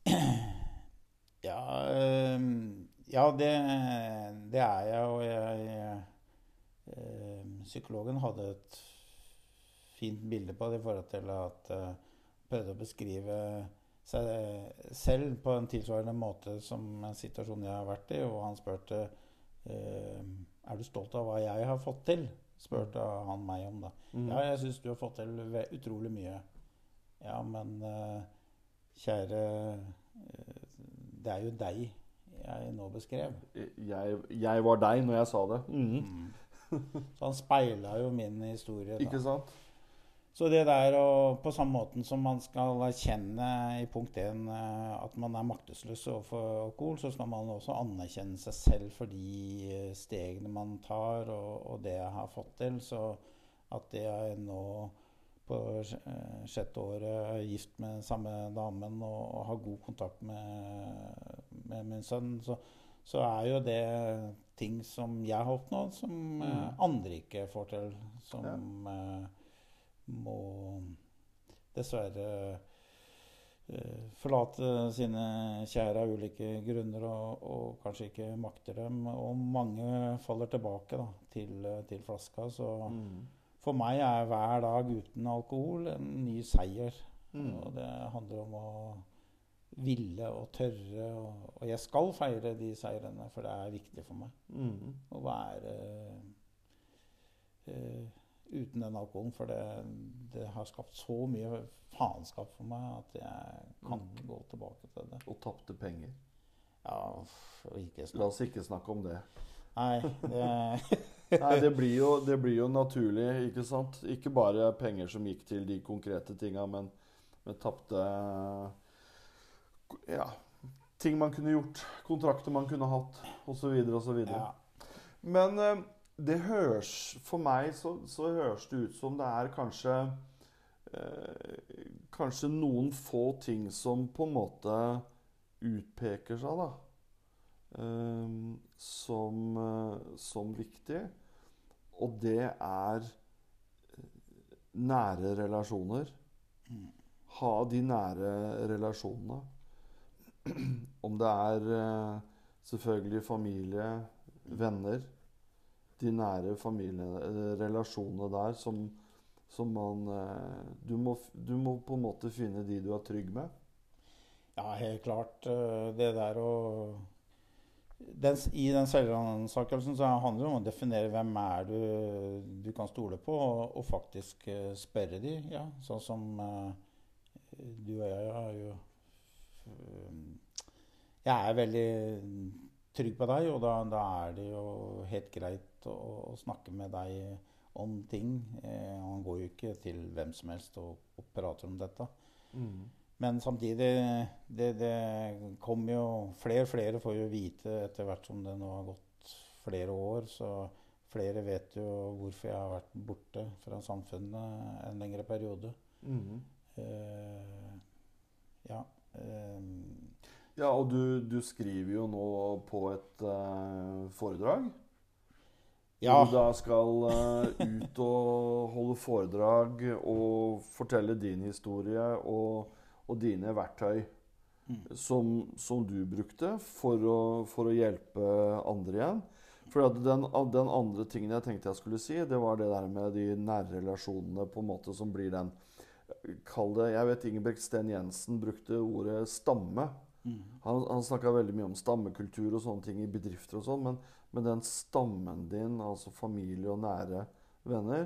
[1.44, 1.58] Ja,
[1.92, 3.50] øhm, ja det,
[4.54, 5.04] det er jeg.
[5.12, 6.02] Og jeg
[6.96, 8.80] øhm, Psykologen hadde et
[9.96, 11.92] fint bilde på det i forhold til at uh,
[12.52, 13.38] prøvde å beskrive
[14.12, 14.26] seg
[14.98, 18.22] selv på en tilsvarende måte som en situasjon jeg har vært i.
[18.26, 20.20] Og han spurte uh,
[20.62, 22.28] er du stolt av hva jeg har fått til.
[22.60, 23.80] spurte han meg om.
[23.88, 23.94] da.
[24.12, 24.28] Mm.
[24.34, 25.40] Ja, jeg syns du har fått til
[25.78, 26.36] utrolig mye.
[27.22, 28.20] Ja, men uh,
[28.98, 29.42] kjære
[29.78, 30.62] uh,
[31.24, 31.82] Det er jo deg
[32.42, 33.34] jeg nå beskrev.
[33.78, 35.60] Jeg, jeg var deg når jeg sa det.
[35.70, 35.92] Mm.
[36.02, 36.30] Mm.
[37.18, 39.00] Så han speila jo min historie.
[39.04, 39.52] Ikke sant?
[40.34, 43.48] Så det der å På samme måten som man skal erkjenne
[43.82, 48.56] i punkt én at man er maktesløs overfor alkohol, så skal man også anerkjenne seg
[48.56, 52.80] selv for de eh, stegene man tar, og, og det jeg har fått til.
[52.84, 53.02] Så
[53.76, 54.64] at jeg nå
[55.48, 61.52] på eh, sjette året er gift med samme damen og, og har god kontakt med,
[61.66, 62.56] med min sønn, så,
[63.04, 63.82] så er jo det
[64.62, 66.42] ting som jeg har oppnådd, som mm.
[66.46, 67.96] uh, andre ikke får til.
[68.22, 69.24] Som eh,
[70.22, 70.36] må
[71.76, 72.28] dessverre
[73.72, 75.26] uh, forlate sine
[75.70, 79.04] kjære av ulike grunner og, og kanskje ikke makter dem.
[79.12, 82.50] Og mange faller tilbake da, til, til flaska.
[82.54, 83.22] Så mm.
[83.66, 86.94] for meg er hver dag uten alkohol en ny seier.
[87.34, 87.56] Mm.
[87.64, 88.68] Og det handler om å
[89.78, 91.10] ville og tørre.
[91.18, 94.96] Og, og jeg skal feire de seirene, for det er viktig for meg mm.
[95.16, 95.76] å være
[97.68, 98.10] uh,
[98.52, 99.32] uten den alkoholen.
[99.36, 99.62] For det,
[100.34, 104.12] det har skapt så mye faenskap for meg at jeg kan Mm.
[104.12, 105.22] ikke gå tilbake til det.
[105.28, 106.12] Og tapte penger.
[106.86, 107.00] Ja,
[107.66, 109.18] og ikke La oss ikke snakke om det.
[109.76, 111.00] Nei, det
[111.42, 114.02] Nei, det blir, jo, det blir jo naturlig, ikke sant?
[114.04, 116.90] Ikke bare penger som gikk til de konkrete tinga, men,
[117.46, 118.02] men tapte
[120.08, 120.28] Ja,
[121.02, 124.20] ting man kunne gjort, kontrakter man kunne hatt, osv., osv.
[124.28, 124.52] ja.
[125.22, 125.82] Men eh,
[126.22, 126.92] det høres
[127.26, 129.96] For meg så, så høres det ut som det er kanskje
[130.94, 131.78] eh,
[132.14, 134.78] Kanskje noen få ting som på en måte
[135.62, 136.70] utpeker seg, da.
[137.82, 138.38] eh,
[138.82, 139.60] som,
[140.18, 141.02] som viktig.
[142.02, 144.08] Og det er eh,
[144.74, 146.10] nære relasjoner.
[146.70, 146.88] Mm.
[147.38, 148.32] Ha de nære
[148.74, 149.40] relasjonene.
[151.08, 152.20] Om det er eh,
[152.72, 153.88] selvfølgelig familie,
[154.46, 155.02] venner.
[156.02, 158.84] De nære familierelasjonene der som,
[159.50, 163.30] som man eh, du må, du må på en måte finne de du er trygg
[163.34, 163.50] med.
[164.58, 165.46] Ja, helt klart.
[165.46, 166.52] eh, Det der å
[168.02, 171.78] den, I den selvransakelsen så handler det om å definere hvem er du
[172.66, 175.36] du kan stole på, og, og faktisk eh, spørre de.
[175.54, 176.72] Ja, sånn som eh,
[177.86, 178.88] du og jeg har jo eh,
[181.22, 181.88] Jeg er veldig
[182.98, 184.64] trygg på deg, og da, da er det jo
[185.12, 185.96] helt greit å,
[186.32, 187.22] å snakke med deg
[187.82, 188.34] om ting.
[188.64, 192.08] Eh, han går jo ikke til hvem som helst og, og prater om dette.
[193.22, 193.92] Men samtidig,
[194.50, 194.96] det, det
[195.62, 196.06] kommer jo
[196.42, 200.26] Flere og flere får jo vite etter hvert som det nå har gått flere år,
[200.26, 200.50] så
[201.12, 201.86] flere vet jo
[202.18, 205.70] hvorfor jeg har vært borte fra samfunnet en lengre periode.
[206.02, 206.40] Mm.
[206.82, 207.76] Eh,
[208.72, 208.82] ja.
[209.16, 209.62] Eh,
[210.60, 212.26] Ja, og du, du skriver jo nå
[212.68, 214.70] på et uh, foredrag.
[216.02, 216.18] ja.
[216.26, 222.74] Du da skal uh, ut og holde foredrag og fortelle din historie og,
[223.08, 224.04] og dine verktøy
[224.70, 224.96] Mm.
[224.96, 228.28] som, som du brukte for å, for å hjelpe
[228.70, 229.22] andre igjen.
[229.72, 233.16] For den, den andre tingen jeg tenkte jeg skulle si, det var det der med
[233.16, 235.52] de nære relasjonene på en måte som blir den
[236.48, 239.88] Kall det Jeg vet Ingebrigt Sten Jensen brukte ordet stamme.
[240.24, 240.42] Mm.
[240.64, 244.02] Han, han snakka veldig mye om stammekultur og sånne ting i bedrifter og sånn, men,
[244.36, 247.26] men den stammen din, altså familie og nære
[247.68, 248.06] venner,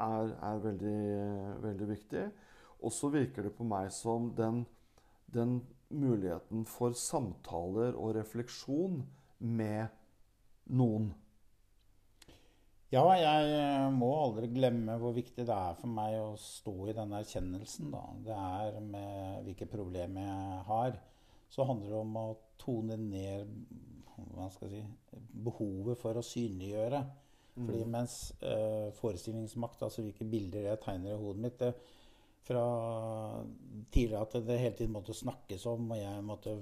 [0.00, 1.00] er, er veldig,
[1.64, 2.24] veldig viktig.
[2.80, 4.62] Og så virker det på meg som den,
[5.28, 5.58] den
[5.90, 9.02] muligheten for samtaler og refleksjon
[9.42, 9.90] med
[10.70, 11.10] noen.
[12.90, 16.94] Ja, jeg eh, må aldri glemme hvor viktig det er for meg å stå i
[16.96, 17.92] den erkjennelsen.
[17.94, 18.02] Da.
[18.26, 20.98] Det er med hvilke problemer jeg har.
[21.50, 22.26] Så handler det om å
[22.58, 23.54] tone ned
[24.34, 27.00] hva skal jeg si, behovet for å synliggjøre.
[27.54, 27.64] Mm.
[27.68, 28.16] Fordi mens
[28.46, 31.72] eh, forestillingsmakt, altså hvilke bilder jeg tegner i hodet mitt det,
[32.50, 32.64] Fra
[33.92, 36.54] tidligere at det hele tiden måtte snakkes om, og jeg måtte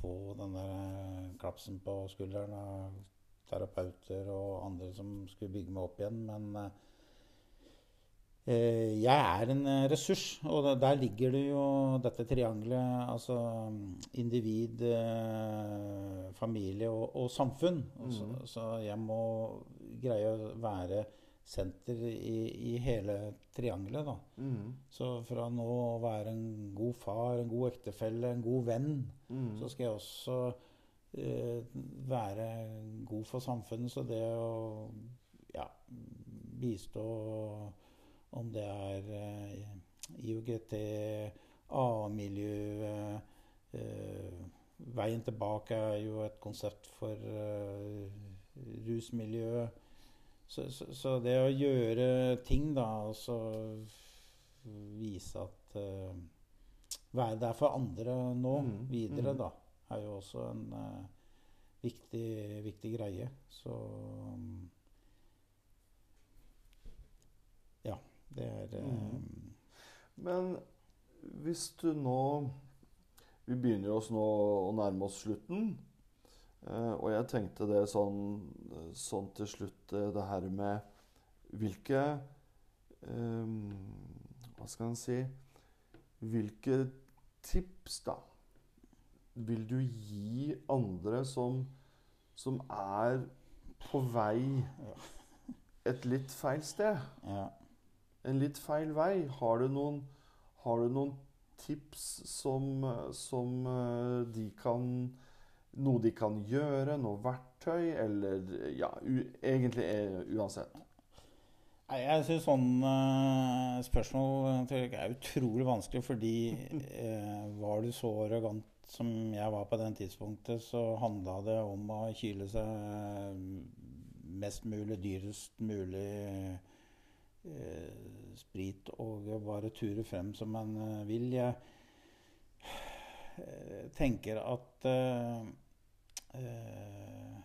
[0.00, 2.98] få den der eh, klapsen på skulderen av
[3.50, 6.22] terapeuter og andre som skulle bygge meg opp igjen.
[6.28, 6.48] Men
[8.46, 11.62] eh, jeg er en eh, ressurs, og der ligger det jo
[12.04, 13.06] dette triangelet.
[13.10, 13.38] Altså
[14.22, 17.82] individ, eh, familie og, og samfunn.
[17.98, 18.12] Mm.
[18.18, 19.22] Så, så, jeg må
[20.00, 21.04] greie å være
[21.50, 22.38] senter i,
[22.70, 23.16] i hele
[23.56, 24.16] triangelet, da.
[24.38, 24.74] Mm.
[24.92, 28.92] Så fra nå å være en god far, en god ektefelle, en god venn,
[29.28, 29.48] mm.
[29.58, 30.36] så skal jeg også
[31.12, 32.68] være
[33.06, 33.90] god for samfunnet.
[33.90, 34.90] Så det å
[35.54, 35.66] ja,
[36.60, 37.04] bistå
[38.38, 39.64] om det er eh,
[40.22, 40.74] IOGT,
[41.70, 44.38] A-miljø eh,
[44.96, 47.16] Veien tilbake er jo et konsept for
[48.86, 49.76] rusmiljøet.
[50.48, 53.36] Så, så, så, det å gjøre ting, da, og så
[54.98, 55.76] vise at
[57.14, 59.38] Være der for andre nå, mm, videre, mm.
[59.38, 59.48] da
[59.90, 61.04] er jo også en uh,
[61.82, 63.30] viktig, viktig, greie.
[63.48, 63.76] Så
[67.84, 67.96] Ja,
[68.36, 69.22] det er um,
[70.16, 70.56] Men
[71.42, 72.50] hvis du nå
[73.46, 75.72] Vi begynner oss nå å nærme oss slutten.
[76.66, 78.20] Uh, og jeg tenkte det sånn,
[78.94, 80.90] sånn til slutt, det her med
[81.56, 82.02] hvilke
[83.08, 83.72] um,
[84.58, 85.22] Hva skal en si
[86.20, 86.82] Hvilke
[87.40, 88.18] tips, da,
[89.34, 91.62] vil du gi andre som,
[92.34, 93.22] som er
[93.90, 94.64] på vei
[95.88, 97.00] et litt feil sted?
[97.26, 97.48] Ja.
[98.28, 99.26] En litt feil vei.
[99.40, 100.02] Har du noen,
[100.64, 101.14] har du noen
[101.60, 102.84] tips som,
[103.16, 104.86] som eh, de kan
[105.80, 106.96] Noe de kan gjøre?
[106.98, 107.92] Noe verktøy?
[108.02, 108.40] Eller
[108.74, 109.86] Ja, u, egentlig
[110.34, 110.74] uansett.
[111.90, 119.34] Jeg syns sånne uh, spørsmål er utrolig vanskelig, fordi eh, var du så arrogant som
[119.34, 122.64] jeg var på den tidspunktet, så handla det om å kyle seg
[124.40, 126.10] mest mulig, dyrest mulig
[127.46, 127.94] eh,
[128.38, 131.28] sprit og bare ture frem som man eh, vil.
[131.34, 131.54] Jeg
[133.38, 135.40] eh, tenker at eh,
[136.40, 137.36] eh,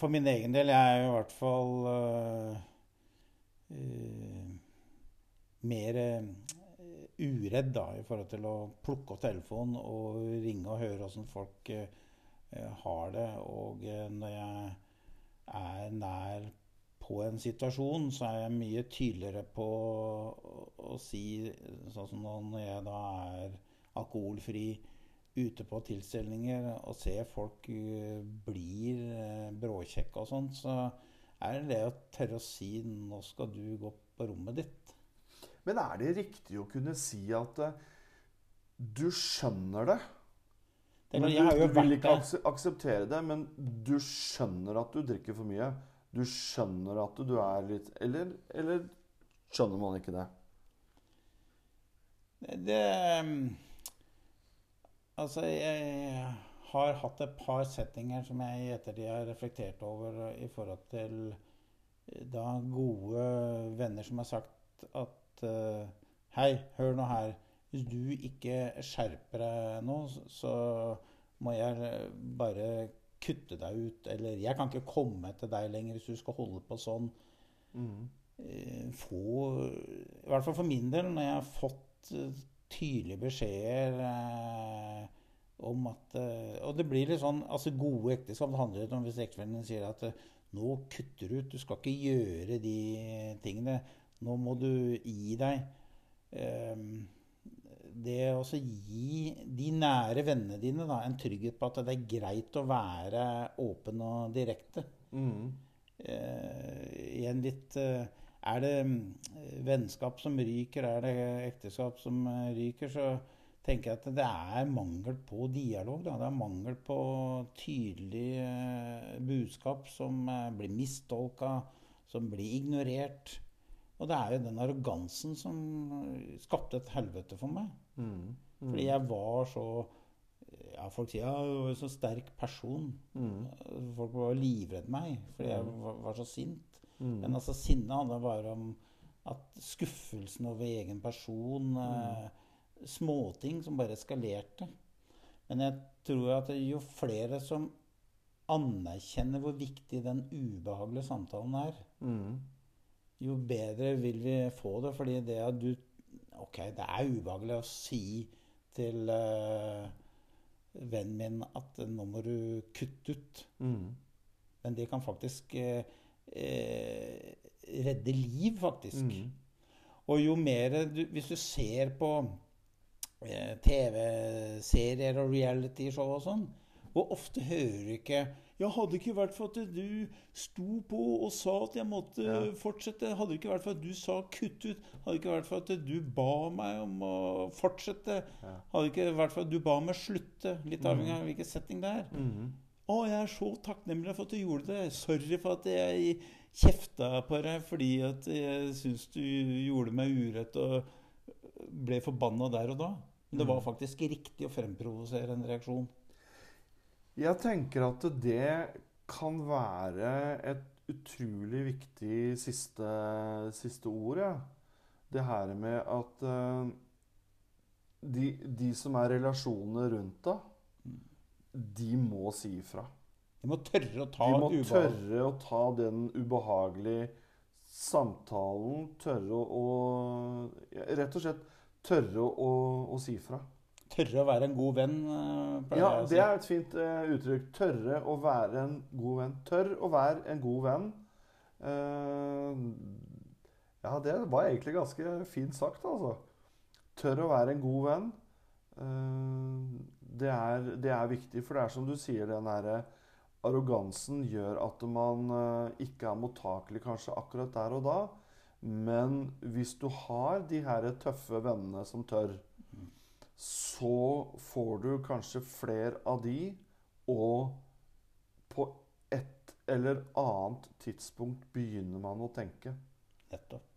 [0.00, 1.72] For min egen del, jeg er i hvert fall
[5.68, 5.98] mer
[7.18, 8.54] uredd da, i forhold til å
[8.84, 11.88] plukke opp telefonen og ringe og høre åssen folk eh,
[12.54, 13.28] eh, har det.
[13.42, 14.74] Og eh, når jeg
[15.58, 16.48] er nær
[17.02, 21.48] på en situasjon, så er jeg mye tydeligere på å, å si
[21.94, 23.00] Sånn som når jeg da
[23.32, 23.58] er
[23.98, 24.68] alkoholfri
[25.38, 30.74] ute på tilstelninger og ser folk uh, blir uh, bråkjekke og sånn, så
[31.46, 34.97] er det det å tørre å si 'nå skal du gå på rommet ditt'.
[35.68, 37.74] Men er det riktig å kunne si at uh,
[38.78, 39.98] du skjønner det?
[41.12, 42.16] det du, du vil ikke
[42.48, 45.70] akseptere det, men du skjønner at du drikker for mye.
[46.14, 48.86] Du skjønner at du er litt Eller, eller
[49.52, 50.26] skjønner man ikke det?
[52.64, 52.84] Det
[53.26, 53.42] mm,
[55.18, 56.26] Altså, jeg
[56.70, 61.14] har hatt et par settinger som jeg i ettertid har reflektert over i forhold til
[61.32, 63.24] eh, da gode
[63.80, 65.86] venner som har sagt at uh,
[66.36, 67.32] Hei, hør nå her.
[67.70, 69.96] Hvis du ikke skjerper deg nå,
[70.32, 70.52] så
[71.44, 71.90] må jeg
[72.38, 72.68] bare
[73.24, 74.10] kutte deg ut.
[74.12, 77.10] Eller jeg kan ikke komme til deg lenger hvis du skal holde på sånn.
[77.74, 78.06] Mm.
[78.38, 79.18] Uh, få
[79.66, 85.04] I hvert fall for min del, når jeg har fått uh, tydelige beskjeder eh,
[85.64, 86.18] om at
[86.68, 90.04] Og det blir litt sånn altså Gode ekteskap det handler om hvis ektefellen sier at
[90.54, 92.76] nå kutter du ut, du skal ikke gjøre de
[93.44, 93.78] tingene.
[94.26, 95.62] Nå må du gi deg.
[96.32, 97.06] Um,
[97.98, 102.58] det å gi de nære vennene dine da, en trygghet på at det er greit
[102.58, 103.24] å være
[103.64, 104.84] åpen og direkte.
[105.14, 105.48] Mm.
[105.98, 106.84] Uh,
[107.18, 108.06] I litt uh,
[108.46, 109.00] er det mm,
[109.66, 111.16] vennskap som ryker, er det
[111.48, 113.08] ekteskap som eh, ryker, så
[113.66, 116.04] tenker jeg at det er mangel på dialog.
[116.06, 116.16] Da.
[116.20, 117.00] Det er mangel på
[117.58, 121.58] tydelig eh, budskap som eh, blir mistolka,
[122.08, 123.38] som blir ignorert.
[123.98, 125.56] Og det er jo den arrogansen som
[126.42, 127.70] skapte et helvete for meg.
[127.98, 128.36] Mm.
[128.60, 128.70] Mm.
[128.70, 129.64] Fordi jeg var så
[130.74, 132.92] ja, Folk sier jeg var så sterk person.
[133.18, 133.46] Mm.
[133.98, 136.78] Folk var livredde meg fordi jeg var, var så sint.
[136.98, 137.16] Mm.
[137.24, 138.68] Men altså, sinnet handla bare om
[139.28, 142.28] at skuffelsen over egen person eh,
[142.86, 144.68] Småting som bare eskalerte.
[145.48, 145.74] Men jeg
[146.06, 147.64] tror at jo flere som
[148.48, 152.38] anerkjenner hvor viktig den ubehagelige samtalen er, Mm.
[153.20, 154.94] Jo bedre vil vi få det.
[154.96, 155.74] Fordi det at du
[156.38, 158.22] Ok, det er ubehagelig å si
[158.78, 159.88] til uh,
[160.86, 163.40] vennen min at nå må du kutte ut.
[163.58, 163.88] Mm.
[164.62, 165.82] Men det kan faktisk uh,
[166.30, 167.24] uh,
[167.88, 169.02] redde liv, faktisk.
[169.02, 169.32] Mm.
[170.08, 172.12] Og jo mer du Hvis du ser på
[173.66, 176.46] TV-serier og reality-show og sånn,
[176.92, 178.20] hvor ofte hører ikke
[178.58, 182.24] ja, hadde det ikke vært for at du sto på og sa at jeg måtte
[182.26, 182.38] Ja.
[182.58, 185.46] fortsette, hadde det ikke vært for at du sa kutt ut, hadde det ikke vært
[185.46, 188.56] for at du ba meg om å fortsette, Ja.
[188.72, 191.80] hadde det ikke vært for at du ba meg slutte, litt avhengig av hvilken setting
[191.84, 192.04] det er.
[192.10, 192.50] Mm.
[192.88, 194.92] Å, jeg er så takknemlig for at du gjorde det.
[194.96, 196.18] Sorry for at jeg
[196.58, 200.82] kjefta på deg fordi at jeg syns du gjorde meg urett og
[201.70, 202.90] ble forbanna der og da.
[203.30, 205.86] Men det var faktisk riktig å fremprovosere en reaksjon.
[207.18, 208.50] Jeg tenker at det
[209.10, 210.10] kan være
[210.46, 212.90] et utrolig viktig siste,
[213.56, 214.34] siste ord, ja.
[215.08, 216.68] Det her med at uh,
[218.04, 218.28] de,
[218.60, 220.92] de som er relasjonene rundt deg,
[221.78, 222.84] de må si ifra.
[223.40, 227.08] De må tørre å ta De må tørre å ta den ubehagelige
[227.68, 228.88] samtalen.
[229.00, 229.64] Tørre å,
[230.72, 231.42] Rett og slett
[231.86, 232.50] tørre å,
[232.92, 233.40] å, si fra.
[233.88, 234.96] Tørre å være en god venn.
[235.72, 237.46] eh, Ja, det er et fint uh, uttrykk.
[237.56, 239.36] Tørre å være en god venn.
[239.48, 240.88] Tørr å være en god venn.
[241.58, 242.52] Uh,
[243.82, 246.14] ja, det var egentlig ganske fint sagt, altså.
[246.98, 248.06] Tørr å være en god venn.
[248.78, 249.80] Uh,
[250.20, 252.82] det, er, det er viktig, for det er som du sier, den derre
[253.46, 255.28] arrogansen gjør at man
[255.78, 257.98] ikke er mottakelig kanskje akkurat der og da.
[258.66, 259.20] Men
[259.54, 262.34] hvis du har de her tøffe vennene som tør,
[263.38, 266.50] så får du kanskje flere av de,
[267.08, 267.52] og
[268.50, 268.66] på
[269.14, 272.72] et eller annet tidspunkt begynner man å tenke.
[273.30, 273.68] Nettopp.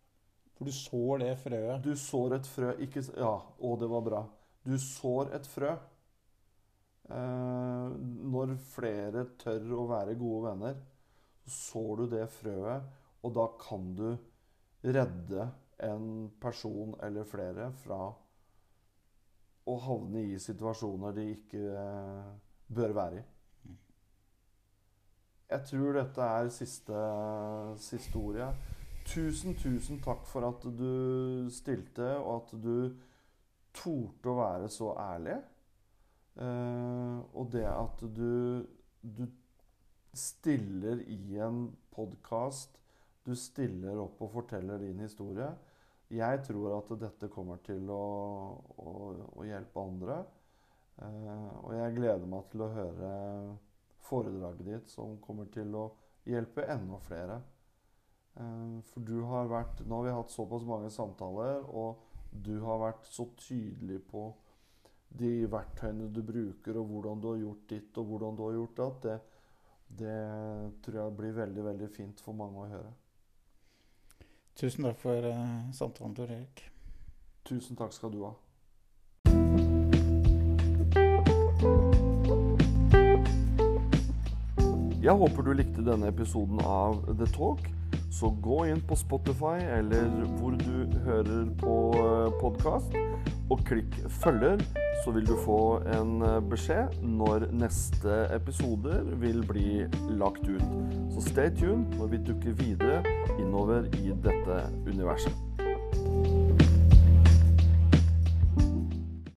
[0.58, 1.86] For du sår det frøet.
[1.86, 4.24] Du sår et frø ikke, Ja, å, det var bra.
[4.66, 5.76] Du sår et frø.
[7.12, 7.94] Eh,
[8.34, 10.82] når flere tør å være gode venner,
[11.46, 12.90] så sår du det frøet,
[13.22, 14.08] og da kan du
[14.86, 15.48] redde
[15.86, 18.08] en person eller flere fra
[19.72, 22.32] å havne i situasjoner de ikke eh,
[22.76, 23.24] bør være i.
[25.52, 27.00] Jeg tror dette er siste,
[27.84, 28.48] siste ordet.
[29.08, 32.76] Tusen, tusen takk for at du stilte, og at du
[33.76, 35.36] torde å være så ærlig.
[36.40, 38.64] Eh, og det at du,
[39.04, 39.26] du
[40.14, 42.80] stiller i en podkast,
[43.26, 45.52] du stiller opp og forteller din historie.
[46.12, 48.04] Jeg tror at dette kommer til å,
[48.84, 48.94] å,
[49.40, 50.18] å hjelpe andre.
[51.02, 53.12] Eh, og jeg gleder meg til å høre
[54.10, 55.88] foredraget ditt, som kommer til å
[56.28, 57.40] hjelpe enda flere.
[58.36, 62.80] Eh, For du har vært Nå har vi hatt såpass mange samtaler, og du har
[62.80, 64.30] vært så tydelig på
[65.22, 68.78] de verktøyene du bruker, og hvordan du har gjort ditt, og hvordan du har gjort
[68.84, 69.08] datt.
[69.08, 69.18] Det,
[70.04, 70.20] det
[70.84, 72.92] tror jeg blir veldig, veldig fint for mange å høre.
[74.56, 76.64] Tusen takk for uh, samtalen, Tor Erik.
[77.48, 78.34] Tusen takk skal du ha.
[85.02, 87.64] Jeg håper du likte denne episoden av The Talk.
[88.12, 91.76] Så gå inn på Spotify eller hvor du hører på
[92.42, 92.98] podkast,
[93.52, 94.64] og klikk 'følger',
[95.04, 100.64] så vil du få en eh, beskjed når neste episoder vil bli lagt ut.
[101.12, 103.02] Så stay tuned når vi dukker videre
[103.40, 105.51] innover i dette universet.